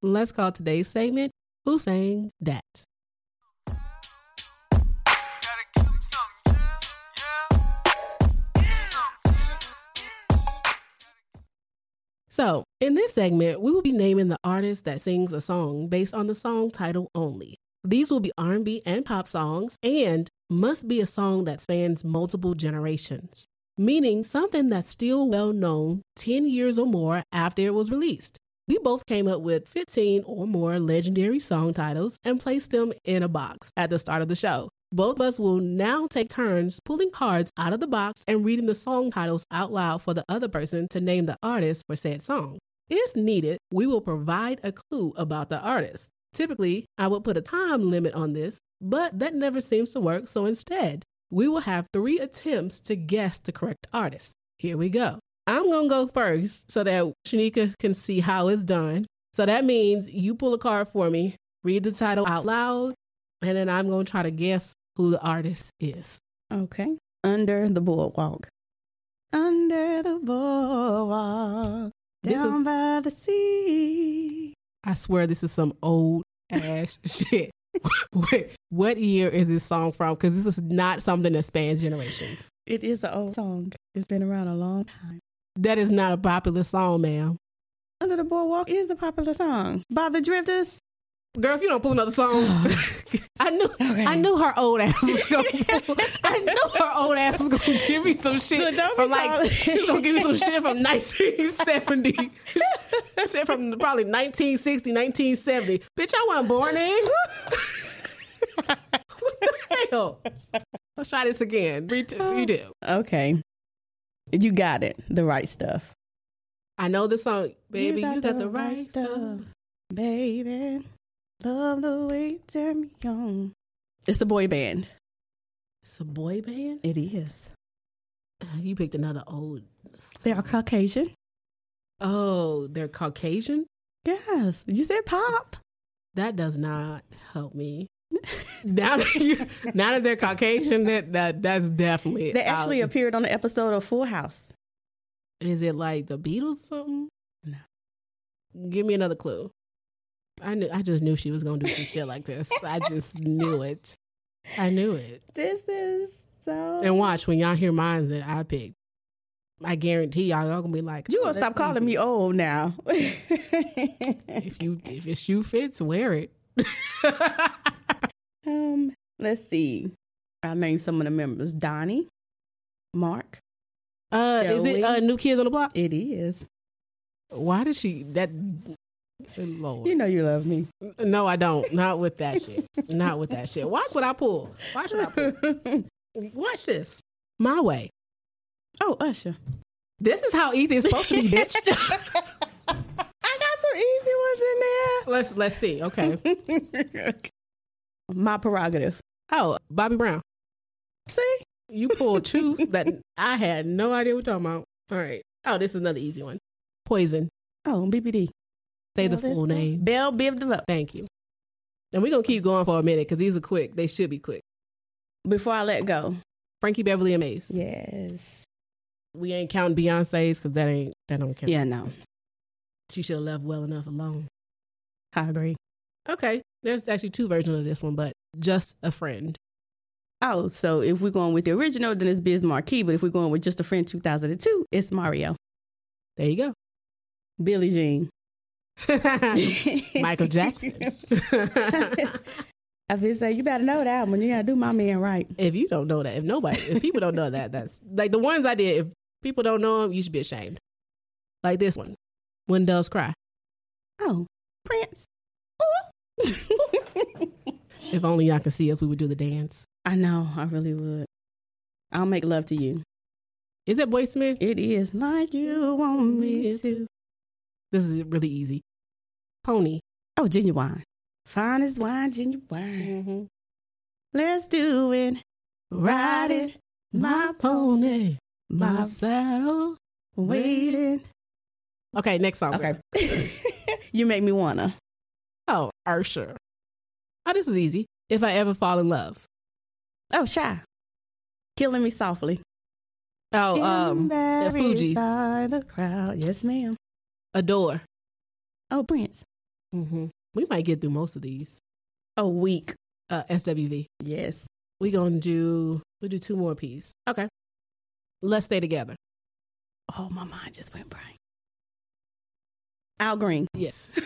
Let's 0.00 0.32
call 0.32 0.52
today's 0.52 0.88
segment 0.88 1.32
Who 1.66 1.78
Sang 1.78 2.30
That? 2.40 2.62
So, 12.34 12.64
in 12.80 12.94
this 12.94 13.14
segment, 13.14 13.60
we 13.60 13.70
will 13.70 13.80
be 13.80 13.92
naming 13.92 14.26
the 14.26 14.40
artist 14.42 14.84
that 14.86 15.00
sings 15.00 15.32
a 15.32 15.40
song 15.40 15.86
based 15.86 16.12
on 16.12 16.26
the 16.26 16.34
song 16.34 16.68
title 16.68 17.08
only. 17.14 17.54
These 17.84 18.10
will 18.10 18.18
be 18.18 18.32
R&B 18.36 18.82
and 18.84 19.06
pop 19.06 19.28
songs 19.28 19.76
and 19.84 20.28
must 20.50 20.88
be 20.88 21.00
a 21.00 21.06
song 21.06 21.44
that 21.44 21.60
spans 21.60 22.02
multiple 22.02 22.56
generations, 22.56 23.46
meaning 23.78 24.24
something 24.24 24.68
that's 24.68 24.90
still 24.90 25.28
well 25.28 25.52
known 25.52 26.02
10 26.16 26.48
years 26.48 26.76
or 26.76 26.86
more 26.86 27.22
after 27.30 27.62
it 27.62 27.72
was 27.72 27.88
released. 27.88 28.36
We 28.66 28.78
both 28.78 29.06
came 29.06 29.28
up 29.28 29.40
with 29.40 29.68
15 29.68 30.24
or 30.26 30.48
more 30.48 30.80
legendary 30.80 31.38
song 31.38 31.72
titles 31.72 32.18
and 32.24 32.40
placed 32.40 32.72
them 32.72 32.92
in 33.04 33.22
a 33.22 33.28
box 33.28 33.70
at 33.76 33.90
the 33.90 33.98
start 34.00 34.22
of 34.22 34.26
the 34.28 34.34
show. 34.34 34.70
Both 34.94 35.16
of 35.16 35.22
us 35.22 35.40
will 35.40 35.58
now 35.58 36.06
take 36.06 36.28
turns 36.28 36.78
pulling 36.78 37.10
cards 37.10 37.50
out 37.58 37.72
of 37.72 37.80
the 37.80 37.86
box 37.88 38.22
and 38.28 38.44
reading 38.44 38.66
the 38.66 38.76
song 38.76 39.10
titles 39.10 39.44
out 39.50 39.72
loud 39.72 40.02
for 40.02 40.14
the 40.14 40.24
other 40.28 40.46
person 40.46 40.86
to 40.90 41.00
name 41.00 41.26
the 41.26 41.36
artist 41.42 41.82
for 41.88 41.96
said 41.96 42.22
song. 42.22 42.58
If 42.88 43.16
needed, 43.16 43.58
we 43.72 43.88
will 43.88 44.00
provide 44.00 44.60
a 44.62 44.70
clue 44.70 45.12
about 45.16 45.48
the 45.48 45.58
artist. 45.58 46.10
Typically, 46.32 46.86
I 46.96 47.08
would 47.08 47.24
put 47.24 47.36
a 47.36 47.42
time 47.42 47.90
limit 47.90 48.14
on 48.14 48.34
this, 48.34 48.58
but 48.80 49.18
that 49.18 49.34
never 49.34 49.60
seems 49.60 49.90
to 49.90 50.00
work, 50.00 50.28
so 50.28 50.46
instead, 50.46 51.02
we 51.28 51.48
will 51.48 51.62
have 51.62 51.88
three 51.92 52.20
attempts 52.20 52.78
to 52.82 52.94
guess 52.94 53.40
the 53.40 53.50
correct 53.50 53.88
artist. 53.92 54.30
Here 54.58 54.76
we 54.76 54.90
go. 54.90 55.18
I'm 55.48 55.64
going 55.64 55.86
to 55.86 55.88
go 55.88 56.06
first 56.06 56.70
so 56.70 56.84
that 56.84 57.12
Shaneeka 57.26 57.76
can 57.80 57.94
see 57.94 58.20
how 58.20 58.46
it's 58.46 58.62
done. 58.62 59.06
So 59.32 59.44
that 59.44 59.64
means 59.64 60.08
you 60.08 60.36
pull 60.36 60.54
a 60.54 60.58
card 60.58 60.86
for 60.86 61.10
me, 61.10 61.34
read 61.64 61.82
the 61.82 61.90
title 61.90 62.28
out 62.28 62.46
loud, 62.46 62.94
and 63.42 63.56
then 63.56 63.68
I'm 63.68 63.88
going 63.88 64.06
to 64.06 64.10
try 64.10 64.22
to 64.22 64.30
guess 64.30 64.72
who 64.96 65.10
the 65.10 65.20
artist 65.20 65.70
is. 65.80 66.18
Okay. 66.52 66.96
Under 67.22 67.68
the 67.68 67.80
boardwalk. 67.80 68.48
Under 69.32 70.02
the 70.02 70.20
boardwalk. 70.22 71.92
Down 72.22 72.58
is- 72.60 72.64
by 72.64 73.00
the 73.02 73.10
sea. 73.10 74.54
I 74.84 74.94
swear 74.94 75.26
this 75.26 75.42
is 75.42 75.52
some 75.52 75.74
old 75.82 76.22
ass 76.50 76.98
shit. 77.06 77.50
Wait, 78.12 78.50
what 78.68 78.98
year 78.98 79.28
is 79.28 79.46
this 79.48 79.64
song 79.64 79.90
from? 79.92 80.14
Because 80.14 80.36
this 80.36 80.56
is 80.58 80.62
not 80.62 81.02
something 81.02 81.32
that 81.32 81.44
spans 81.44 81.80
generations. 81.80 82.38
It 82.66 82.84
is 82.84 83.02
an 83.02 83.10
old 83.12 83.34
song. 83.34 83.72
It's 83.94 84.06
been 84.06 84.22
around 84.22 84.48
a 84.48 84.54
long 84.54 84.84
time. 84.84 85.18
That 85.56 85.78
is 85.78 85.90
not 85.90 86.12
a 86.12 86.16
popular 86.16 86.62
song, 86.64 87.00
ma'am. 87.00 87.36
Under 88.00 88.16
the 88.16 88.24
boardwalk 88.24 88.68
is 88.70 88.90
a 88.90 88.94
popular 88.96 89.34
song 89.34 89.82
by 89.90 90.08
the 90.08 90.20
Drifters. 90.20 90.78
Girl, 91.40 91.56
if 91.56 91.62
you 91.62 91.68
don't 91.68 91.82
pull 91.82 91.92
another 91.92 92.12
song, 92.12 92.44
I 93.40 93.50
knew 93.50 93.64
Okay. 93.64 94.04
I 94.06 94.14
knew 94.14 94.36
her 94.38 94.54
old 94.56 94.80
ass 94.80 95.02
was 95.02 95.22
gonna 95.28 95.42
pull, 95.82 95.96
I 96.22 96.38
knew 96.38 96.70
her 96.78 96.92
old 96.96 97.16
ass 97.16 97.40
was 97.40 97.48
gonna 97.48 97.86
give 97.88 98.04
me 98.04 98.16
some 98.18 98.38
shit 98.38 98.76
So 98.76 98.94
from 98.94 99.10
like 99.10 99.30
calling- 99.30 99.50
she's 99.50 99.86
gonna 99.86 100.00
give 100.00 100.14
me 100.14 100.22
some 100.22 100.36
shit 100.36 100.62
from 100.62 100.82
1970, 100.82 102.30
shit 103.28 103.46
from 103.46 103.72
probably 103.80 104.04
1960, 104.04 104.92
1970. 104.92 105.78
Bitch, 105.98 106.14
I 106.14 106.24
wasn't 106.28 106.48
born 106.48 106.74
then. 106.74 107.04
what 108.56 108.78
the 109.70 109.86
hell? 109.90 110.20
Let's 110.96 111.10
try 111.10 111.24
this 111.24 111.40
again. 111.40 111.88
Read 111.88 112.12
you 112.12 112.46
do. 112.46 112.72
Okay. 112.86 113.42
You 114.30 114.52
got 114.52 114.84
it. 114.84 114.96
The 115.10 115.24
right 115.24 115.48
stuff. 115.48 115.92
I 116.78 116.86
know 116.88 117.06
the 117.08 117.18
song, 117.18 117.50
baby. 117.70 118.00
You 118.02 118.20
got, 118.20 118.38
the, 118.38 118.48
right 118.48 118.88
stuff. 118.88 119.40
Baby. 119.92 120.84
Love 121.44 121.82
the 121.82 122.06
way 122.06 122.28
you 122.30 122.40
turn 122.46 122.80
me 122.80 122.90
on. 123.04 123.52
It's 124.06 124.20
a 124.22 124.26
boy 124.26 124.48
band. 124.48 124.88
It's 125.82 126.00
a 126.00 126.04
boy 126.04 126.40
band. 126.40 126.80
It 126.82 126.96
is. 126.96 127.50
Uh, 128.42 128.46
you 128.60 128.74
picked 128.74 128.94
another 128.94 129.22
old. 129.26 129.60
They 130.22 130.32
are 130.32 130.42
Caucasian. 130.42 131.10
Oh, 132.00 132.66
they're 132.68 132.88
Caucasian. 132.88 133.66
Yes. 134.06 134.62
You 134.66 134.84
said 134.84 135.04
pop. 135.04 135.56
That 136.14 136.34
does 136.34 136.56
not 136.56 137.04
help 137.34 137.54
me. 137.54 137.88
now, 138.64 138.96
that 138.96 139.14
you, 139.14 139.46
now 139.74 139.90
that 139.90 140.02
they're 140.02 140.16
Caucasian, 140.16 140.84
that, 140.84 141.12
that 141.12 141.42
that's 141.42 141.68
definitely. 141.68 142.32
They 142.32 142.42
actually 142.42 142.82
out. 142.82 142.86
appeared 142.86 143.14
on 143.14 143.22
the 143.22 143.32
episode 143.32 143.74
of 143.74 143.84
Full 143.84 144.04
House. 144.04 144.54
Is 145.40 145.60
it 145.60 145.74
like 145.74 146.06
the 146.06 146.18
Beatles 146.18 146.62
or 146.62 146.66
something? 146.66 147.08
No. 147.44 147.58
Give 148.70 148.86
me 148.86 148.94
another 148.94 149.16
clue. 149.16 149.50
I 150.42 150.54
knew. 150.54 150.68
I 150.72 150.82
just 150.82 151.02
knew 151.02 151.16
she 151.16 151.30
was 151.30 151.42
gonna 151.42 151.58
do 151.58 151.72
some 151.72 151.84
shit 151.84 152.06
like 152.06 152.24
this. 152.24 152.48
I 152.62 152.80
just 152.88 153.18
knew 153.18 153.62
it. 153.62 153.94
I 154.58 154.70
knew 154.70 154.92
it. 154.94 155.22
This 155.34 155.62
is 155.68 156.10
so. 156.40 156.80
And 156.82 156.98
watch 156.98 157.26
when 157.26 157.38
y'all 157.38 157.54
hear 157.54 157.72
mine 157.72 158.08
that 158.08 158.28
I 158.28 158.42
picked. 158.42 158.74
I 159.62 159.76
guarantee 159.76 160.24
y'all, 160.24 160.46
y'all 160.48 160.62
gonna 160.62 160.74
be 160.74 160.82
like, 160.82 161.08
you 161.08 161.20
"Oh, 161.20 161.24
gonna 161.26 161.38
stop 161.38 161.54
calling 161.54 161.76
easy." 161.84 161.86
me 161.86 161.98
old 161.98 162.34
now? 162.34 162.74
If 162.86 164.60
you 164.62 164.80
if 164.84 165.06
your 165.06 165.14
shoe 165.14 165.42
fits, 165.42 165.80
wear 165.80 166.12
it. 166.12 166.32
um, 168.46 168.92
let's 169.18 169.48
see. 169.48 169.90
I 170.42 170.54
named 170.54 170.82
some 170.82 171.00
of 171.00 171.04
the 171.04 171.10
members: 171.10 171.52
Donnie, 171.52 172.08
Mark. 172.92 173.38
Uh, 174.12 174.42
is 174.44 174.64
it 174.64 174.82
uh, 174.82 175.00
New 175.00 175.16
Kids 175.16 175.38
on 175.38 175.44
the 175.44 175.50
Block? 175.50 175.70
It 175.74 175.92
is. 175.94 176.44
Why 177.28 177.64
did 177.64 177.76
she 177.76 178.02
that? 178.12 178.30
Good 179.34 179.58
Lord. 179.60 179.86
You 179.86 179.94
know 179.94 180.04
you 180.04 180.22
love 180.22 180.46
me. 180.46 180.66
No, 180.98 181.26
I 181.26 181.36
don't. 181.36 181.72
Not 181.72 181.98
with 181.98 182.18
that 182.18 182.42
shit. 182.42 182.66
Not 182.88 183.18
with 183.18 183.30
that 183.30 183.48
shit. 183.48 183.68
Watch 183.68 183.94
what 183.94 184.04
I 184.04 184.12
pull. 184.12 184.54
Watch 184.74 184.92
what 184.92 185.18
I 185.18 185.30
pull. 185.30 185.84
Watch 186.14 186.66
this. 186.66 187.00
My 187.38 187.60
way. 187.60 187.90
oh, 188.80 188.96
Usher. 189.00 189.36
This 190.00 190.22
is 190.22 190.32
how 190.32 190.52
easy 190.52 190.76
it's 190.76 190.86
supposed 190.86 191.08
to 191.08 191.22
be, 191.22 191.28
bitch. 191.30 191.56
I 191.66 191.68
got 192.66 193.58
some 193.60 193.76
easy 193.76 194.12
ones 194.24 194.40
in 194.40 194.60
there. 194.60 195.14
let's 195.14 195.36
let's 195.36 195.58
see. 195.58 195.82
Okay. 195.82 196.18
easy 196.24 196.46
ones 196.52 196.74
in 196.74 196.90
there. 196.92 197.14
My 198.12 198.36
prerogative. 198.36 199.00
Oh, 199.32 199.58
Bobby 199.70 199.96
Brown. 199.96 200.20
See? 201.08 201.38
You 201.68 201.88
pulled 201.88 202.24
two 202.24 202.56
that 202.68 202.86
I 203.16 203.36
had 203.36 203.66
no 203.66 203.92
idea 203.92 204.14
what 204.14 204.26
you're 204.26 204.34
talking 204.34 204.46
about. 204.46 204.64
All 204.92 204.98
right. 204.98 205.22
Oh, 205.44 205.58
this 205.58 205.72
is 205.72 205.80
another 205.80 205.98
easy 205.98 206.22
one. 206.22 206.38
Poison. 206.84 207.28
Oh, 207.66 207.88
BBD. 207.90 208.28
Say 208.96 209.08
the 209.08 209.18
full 209.18 209.46
name. 209.46 209.82
Bell 209.82 210.12
Biv 210.12 210.38
DeVoe. 210.38 210.60
Thank 210.68 210.94
you. 210.94 211.06
And 211.92 212.02
we're 212.02 212.10
gonna 212.10 212.22
keep 212.22 212.42
going 212.42 212.64
for 212.64 212.78
a 212.78 212.82
minute 212.82 213.08
because 213.08 213.18
these 213.18 213.36
are 213.36 213.40
quick. 213.40 213.74
They 213.74 213.86
should 213.86 214.10
be 214.10 214.18
quick. 214.18 214.42
Before 215.26 215.52
I 215.52 215.62
let 215.62 215.84
go. 215.84 216.16
Frankie 216.60 216.82
Beverly 216.82 217.12
and 217.14 217.20
Maze. 217.20 217.46
Yes. 217.50 218.42
We 219.14 219.32
ain't 219.32 219.50
counting 219.50 219.76
Beyonce's 219.76 220.38
because 220.38 220.52
that 220.52 220.68
ain't 220.68 220.94
that 221.08 221.20
don't 221.20 221.34
count. 221.34 221.50
Yeah, 221.50 221.64
no. 221.64 221.90
She 222.90 223.02
should 223.02 223.16
have 223.16 223.24
left 223.24 223.44
well 223.44 223.64
enough 223.64 223.86
alone. 223.86 224.28
I 225.14 225.28
agree. 225.28 225.56
Okay. 226.08 226.42
There's 226.62 226.88
actually 226.88 227.10
two 227.10 227.28
versions 227.28 227.58
of 227.58 227.64
this 227.64 227.82
one, 227.82 227.94
but 227.94 228.12
just 228.38 228.76
a 228.82 228.90
friend. 228.90 229.36
Oh, 230.22 230.48
so 230.48 230.80
if 230.80 231.00
we're 231.00 231.10
going 231.10 231.34
with 231.34 231.44
the 231.44 231.50
original, 231.52 231.94
then 231.94 232.08
it's 232.08 232.20
Biz 232.20 232.42
Markie. 232.42 232.82
But 232.82 232.94
if 232.94 233.02
we're 233.02 233.10
going 233.10 233.30
with 233.30 233.42
just 233.42 233.60
a 233.60 233.64
friend 233.64 233.86
2002, 233.86 234.66
it's 234.72 234.90
Mario. 234.90 235.36
There 236.16 236.28
you 236.28 236.36
go. 236.36 236.54
Billie 237.42 237.70
Jean. 237.70 238.08
Michael 240.00 240.28
Jackson. 240.28 240.72
I 242.88 242.96
feel 242.98 243.14
say 243.14 243.32
you 243.32 243.42
better 243.42 243.64
know 243.64 243.82
that 243.82 244.08
one. 244.08 244.20
You 244.20 244.28
gotta 244.28 244.42
do 244.42 244.54
my 244.54 244.72
man 244.72 244.98
right. 245.00 245.26
if 245.38 245.54
you 245.54 245.68
don't 245.68 245.86
know 245.86 246.02
that, 246.02 246.16
if 246.16 246.24
nobody, 246.24 246.60
if 246.60 246.82
people 246.82 247.00
don't 247.00 247.14
know 247.14 247.30
that, 247.30 247.52
that's 247.52 247.80
like 247.90 248.12
the 248.12 248.18
ones 248.18 248.44
I 248.44 248.54
did. 248.54 248.86
If 248.86 248.92
people 249.22 249.42
don't 249.42 249.60
know 249.60 249.82
them, 249.82 249.92
you 249.92 250.02
should 250.02 250.12
be 250.12 250.20
ashamed. 250.20 250.58
Like 251.42 251.58
this 251.58 251.76
one, 251.76 251.94
When 252.46 252.64
Doves 252.64 252.88
Cry. 252.88 253.14
Oh, 254.00 254.26
Prince. 254.64 255.04
If 257.94 258.04
only 258.04 258.26
y'all 258.26 258.40
could 258.40 258.52
see 258.52 258.72
us, 258.72 258.80
we 258.80 258.88
would 258.88 258.98
do 258.98 259.06
the 259.06 259.14
dance. 259.14 259.66
I 259.84 259.94
know, 259.94 260.28
I 260.36 260.42
really 260.44 260.74
would. 260.74 261.06
I'll 261.92 262.06
make 262.06 262.24
love 262.24 262.44
to 262.46 262.56
you. 262.56 262.82
Is 263.66 263.76
that 263.76 263.88
Boy 263.88 264.06
Smith? 264.06 264.38
It 264.40 264.58
is 264.58 264.94
like 264.94 265.32
you 265.32 265.76
want 265.76 266.18
me 266.18 266.58
to. 266.58 266.86
This 267.74 267.86
is 267.86 268.04
really 268.04 268.28
easy. 268.28 268.60
Pony. 269.42 269.80
Oh, 270.16 270.28
Ginuwine. 270.28 270.82
Finest 271.26 271.76
wine, 271.76 272.12
genuine. 272.12 272.44
Mm-hmm. 272.48 273.24
Let's 274.12 274.46
do 274.46 274.92
it. 274.92 275.16
Ride 275.72 276.30
it. 276.30 276.56
My 276.92 277.32
pony. 277.36 278.18
my 278.48 278.86
saddle. 278.86 279.76
waiting. 280.14 281.02
Okay, 281.96 282.18
next 282.18 282.38
song. 282.38 282.54
Okay. 282.54 283.32
you 283.92 284.06
make 284.06 284.22
me 284.22 284.30
wanna. 284.30 284.76
Oh, 285.48 285.72
Usher. 285.84 286.36
Oh, 287.26 287.32
this 287.32 287.48
is 287.48 287.56
easy. 287.56 287.86
If 288.08 288.22
I 288.22 288.34
ever 288.34 288.54
fall 288.54 288.78
in 288.78 288.88
love. 288.88 289.24
Oh, 290.12 290.26
Shai. 290.26 290.60
Killing 291.56 291.82
me 291.82 291.90
softly. 291.90 292.40
Oh, 293.32 293.60
um, 293.60 294.06
the 294.06 294.52
Fugees. 294.54 294.94
by 294.94 295.48
the 295.48 295.64
crowd. 295.64 296.18
Yes, 296.18 296.44
ma'am. 296.44 296.76
Adore. 297.34 297.82
Oh, 298.70 298.84
Prince. 298.84 299.24
Mm-hmm. 299.74 300.06
We 300.34 300.46
might 300.48 300.64
get 300.64 300.80
through 300.80 300.90
most 300.90 301.16
of 301.16 301.22
these. 301.22 301.58
A 302.16 302.26
week. 302.26 302.74
Uh, 303.10 303.24
SWV. 303.24 303.86
Yes. 304.02 304.46
We 304.80 304.90
gonna 304.90 305.18
do. 305.18 305.82
We 306.00 306.08
do 306.08 306.18
two 306.18 306.36
more 306.36 306.54
pieces. 306.54 306.92
Okay. 307.08 307.28
Let's 308.22 308.46
stay 308.46 308.60
together. 308.60 308.96
Oh, 309.98 310.08
my 310.10 310.24
mind 310.24 310.54
just 310.54 310.72
went 310.72 310.88
blank. 310.88 311.16
Al 313.00 313.16
Green. 313.16 313.46
Yes. 313.54 313.90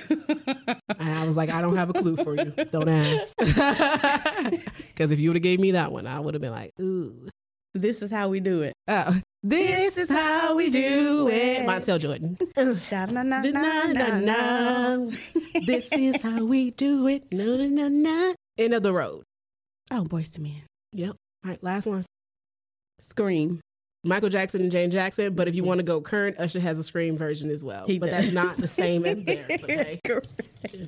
And 1.01 1.17
I 1.17 1.25
was 1.27 1.37
like, 1.37 1.49
I 1.49 1.61
don't 1.61 1.77
have 1.77 1.91
a 1.91 1.93
clue 1.93 2.17
for 2.17 2.35
you. 2.35 2.47
Don't 2.73 2.89
ask. 2.89 3.33
Because 4.89 5.13
if 5.13 5.21
you 5.21 5.29
would 5.29 5.37
have 5.37 5.43
gave 5.45 5.61
me 5.61 5.73
that 5.73 5.93
one, 5.93 6.09
I 6.09 6.19
would 6.19 6.35
have 6.35 6.41
been 6.41 6.51
like, 6.51 6.73
ooh. 6.81 7.29
This 7.75 8.03
is 8.03 8.11
how 8.11 8.29
we 8.29 8.41
do 8.41 8.63
it. 8.63 8.73
Oh, 8.89 9.21
this 9.43 9.97
is 9.97 10.09
how 10.09 10.57
we 10.57 10.71
do 10.71 11.29
it. 11.29 11.67
Montel 11.67 11.99
Jordan. 12.01 12.37
This 15.67 15.89
is 15.93 16.23
how 16.23 16.45
we 16.45 16.71
do 16.73 17.07
it. 17.07 17.33
No, 17.33 17.57
no, 17.67 17.89
no. 17.89 18.35
End 18.57 18.75
of 18.75 18.83
the 18.83 18.93
road. 18.93 19.23
Oh, 19.91 20.05
Boyz 20.05 20.37
II 20.37 20.43
Men. 20.45 20.63
Yep. 20.93 21.11
All 21.45 21.51
right, 21.51 21.63
last 21.63 21.87
one. 21.87 22.05
Scream. 23.01 23.61
Michael 24.05 24.29
Jackson 24.29 24.63
and 24.63 24.71
Jane 24.73 24.91
Jackson. 24.91 25.35
But 25.35 25.49
if 25.49 25.55
you 25.55 25.65
want 25.65 25.79
to 25.79 25.85
go 25.85 26.01
current, 26.01 26.37
Usher 26.39 26.61
has 26.61 26.79
a 26.79 26.85
scream 26.85 27.17
version 27.17 27.51
as 27.51 27.63
well. 27.63 27.87
He 27.87 27.99
but 27.99 28.11
does. 28.11 28.25
that's 28.25 28.35
not 28.35 28.57
the 28.57 28.69
same 28.69 29.05
as 29.05 29.23
theirs. 29.25 29.51
Okay. 29.51 30.01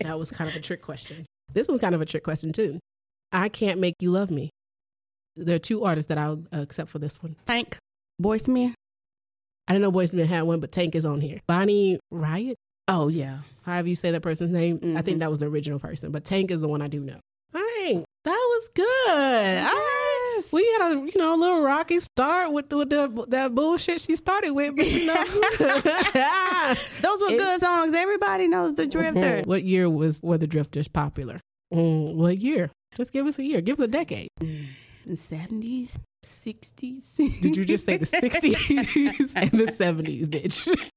That 0.02 0.18
was 0.18 0.30
kind 0.30 0.50
of 0.50 0.56
a 0.56 0.60
trick 0.60 0.82
question. 0.82 1.24
This 1.52 1.68
one's 1.68 1.80
kind 1.80 1.94
of 1.94 2.00
a 2.00 2.04
trick 2.06 2.24
question 2.24 2.52
too. 2.52 2.80
I 3.32 3.48
can't 3.48 3.78
make 3.78 3.94
you 4.00 4.10
love 4.10 4.30
me. 4.30 4.50
There 5.44 5.56
are 5.56 5.60
two 5.60 5.84
artists 5.84 6.08
that 6.08 6.18
I'll 6.18 6.42
uh, 6.52 6.60
accept 6.60 6.90
for 6.90 6.98
this 6.98 7.22
one. 7.22 7.36
Tank. 7.46 7.76
Boyz 8.22 8.46
II 8.48 8.54
Men. 8.54 8.74
I 9.68 9.72
didn't 9.72 9.82
know 9.82 9.92
Boyz 9.92 10.12
II 10.12 10.18
Men 10.18 10.26
had 10.28 10.42
one, 10.42 10.60
but 10.60 10.72
Tank 10.72 10.94
is 10.94 11.04
on 11.04 11.20
here. 11.20 11.40
Bonnie 11.46 11.98
Raitt, 12.12 12.54
Oh, 12.88 13.08
yeah. 13.08 13.38
however 13.62 13.88
you 13.88 13.96
say 13.96 14.10
that 14.10 14.20
person's 14.22 14.50
name. 14.52 14.78
I 14.82 14.86
Mhm. 14.86 15.04
think 15.04 15.18
that 15.20 15.30
was 15.30 15.38
the 15.40 15.46
original 15.46 15.78
person, 15.78 16.10
but 16.12 16.24
Tank 16.24 16.50
is 16.50 16.60
the 16.60 16.68
one 16.68 16.82
I 16.82 16.88
do 16.88 17.00
know. 17.00 17.18
All 17.54 17.60
right, 17.60 18.04
that 18.24 18.30
was 18.30 18.68
good. 18.74 19.58
All 19.58 19.74
right, 19.74 20.42
we 20.52 20.64
had 20.78 20.92
a 20.92 20.94
you 21.00 21.12
know 21.16 21.34
a 21.34 21.36
little 21.40 21.62
rocky 21.62 21.98
start 22.00 22.52
with 22.52 22.70
with 22.72 22.90
the, 22.90 23.26
that 23.28 23.54
bullshit 23.54 24.00
she 24.00 24.16
started 24.16 24.50
with, 24.52 24.76
but 24.76 24.86
you 24.90 25.06
know. 25.06 25.24
Those 27.02 27.20
were 27.20 27.30
It- 27.34 27.38
good 27.38 27.60
songs. 27.60 27.94
Everybody 27.94 28.46
knows 28.48 28.74
the 28.74 28.86
Drifter. 28.86 29.42
what 29.44 29.62
year 29.64 29.88
was 29.88 30.20
were 30.22 30.38
the 30.38 30.46
Drifters 30.46 30.88
popular? 30.88 31.40
Mm, 31.72 32.14
what 32.16 32.38
year? 32.38 32.70
Just 32.96 33.12
give 33.12 33.26
us 33.26 33.38
a 33.38 33.44
year. 33.44 33.60
Give 33.60 33.78
us 33.78 33.84
a 33.84 33.88
decade. 33.88 34.28
The 35.06 35.14
70s, 35.14 35.96
60s. 36.26 37.40
Did 37.40 37.56
you 37.56 37.64
just 37.64 37.86
say 37.86 37.96
the 37.96 38.06
60s 38.06 39.32
and 39.34 39.50
the 39.52 39.66
70s, 39.72 40.26
bitch? 40.26 40.80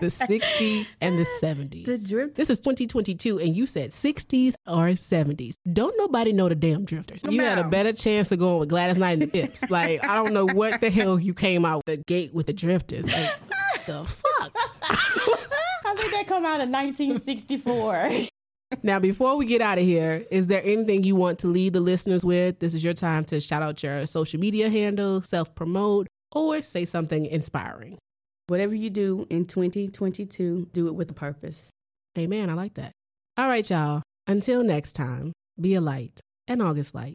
The 0.00 0.08
60s 0.08 0.86
and 1.00 1.16
the 1.18 1.26
70s. 1.40 1.84
The 1.84 1.98
Drift- 1.98 2.34
This 2.34 2.50
is 2.50 2.58
2022, 2.58 3.38
and 3.38 3.54
you 3.54 3.66
said 3.66 3.92
60s 3.92 4.54
or 4.66 4.86
70s. 4.88 5.54
Don't 5.72 5.94
nobody 5.96 6.32
know 6.32 6.48
the 6.48 6.56
damn 6.56 6.84
drifters. 6.84 7.20
You 7.28 7.40
had 7.42 7.58
a 7.58 7.68
better 7.68 7.92
chance 7.92 8.32
of 8.32 8.40
going 8.40 8.58
with 8.58 8.68
Gladys 8.68 8.98
Knight 8.98 9.12
and 9.12 9.22
the 9.22 9.26
Pips. 9.28 9.62
Like, 9.70 10.02
I 10.02 10.16
don't 10.16 10.32
know 10.32 10.46
what 10.46 10.80
the 10.80 10.90
hell 10.90 11.20
you 11.20 11.34
came 11.34 11.64
out 11.64 11.82
the 11.86 11.98
gate 11.98 12.34
with 12.34 12.46
the 12.46 12.52
drifters. 12.52 13.04
Like, 13.06 13.30
what 13.48 13.86
the 13.86 14.04
fuck? 14.06 14.52
I 14.82 15.94
think 15.96 16.12
that 16.12 16.24
come 16.26 16.44
out 16.44 16.60
in 16.60 16.72
1964. 16.72 18.26
Now, 18.82 18.98
before 18.98 19.36
we 19.36 19.46
get 19.46 19.60
out 19.60 19.78
of 19.78 19.84
here, 19.84 20.24
is 20.30 20.46
there 20.46 20.62
anything 20.64 21.02
you 21.02 21.16
want 21.16 21.38
to 21.40 21.46
leave 21.46 21.72
the 21.72 21.80
listeners 21.80 22.24
with? 22.24 22.58
This 22.58 22.74
is 22.74 22.84
your 22.84 22.94
time 22.94 23.24
to 23.26 23.40
shout 23.40 23.62
out 23.62 23.82
your 23.82 24.04
social 24.06 24.38
media 24.38 24.68
handle, 24.68 25.22
self 25.22 25.54
promote, 25.54 26.06
or 26.32 26.60
say 26.60 26.84
something 26.84 27.26
inspiring. 27.26 27.98
Whatever 28.46 28.74
you 28.74 28.90
do 28.90 29.26
in 29.30 29.46
2022, 29.46 30.68
do 30.72 30.86
it 30.86 30.94
with 30.94 31.10
a 31.10 31.14
purpose. 31.14 31.70
Amen. 32.16 32.50
I 32.50 32.54
like 32.54 32.74
that. 32.74 32.92
All 33.36 33.48
right, 33.48 33.68
y'all. 33.68 34.02
Until 34.26 34.62
next 34.62 34.92
time, 34.92 35.32
be 35.60 35.74
a 35.74 35.80
light, 35.80 36.20
an 36.46 36.60
August 36.60 36.94
light. 36.94 37.14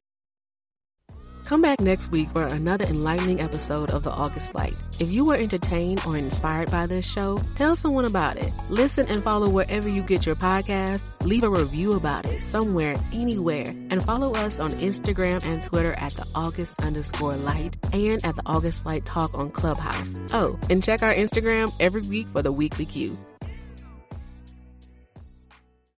Come 1.45 1.61
back 1.61 1.81
next 1.81 2.09
week 2.09 2.29
for 2.29 2.43
another 2.43 2.85
enlightening 2.85 3.41
episode 3.41 3.89
of 3.89 4.03
The 4.03 4.11
August 4.11 4.55
Light. 4.55 4.75
If 4.99 5.11
you 5.11 5.25
were 5.25 5.35
entertained 5.35 6.01
or 6.07 6.17
inspired 6.17 6.71
by 6.71 6.85
this 6.85 7.05
show, 7.05 7.37
tell 7.55 7.75
someone 7.75 8.05
about 8.05 8.37
it. 8.37 8.51
Listen 8.69 9.07
and 9.07 9.21
follow 9.21 9.49
wherever 9.49 9.89
you 9.89 10.01
get 10.03 10.25
your 10.25 10.35
podcast. 10.35 11.03
Leave 11.25 11.43
a 11.43 11.49
review 11.49 11.93
about 11.93 12.25
it 12.25 12.41
somewhere, 12.41 12.95
anywhere. 13.11 13.67
And 13.67 14.03
follow 14.03 14.33
us 14.33 14.61
on 14.61 14.71
Instagram 14.71 15.45
and 15.45 15.61
Twitter 15.61 15.93
at 15.97 16.13
The 16.13 16.25
August 16.33 16.81
underscore 16.81 17.35
light 17.35 17.75
and 17.91 18.23
at 18.23 18.35
The 18.35 18.43
August 18.45 18.85
Light 18.85 19.03
Talk 19.03 19.33
on 19.33 19.51
Clubhouse. 19.51 20.19
Oh, 20.31 20.57
and 20.69 20.81
check 20.81 21.03
our 21.03 21.13
Instagram 21.13 21.73
every 21.79 22.03
week 22.03 22.27
for 22.29 22.41
the 22.41 22.53
weekly 22.53 22.85
cue. 22.85 23.17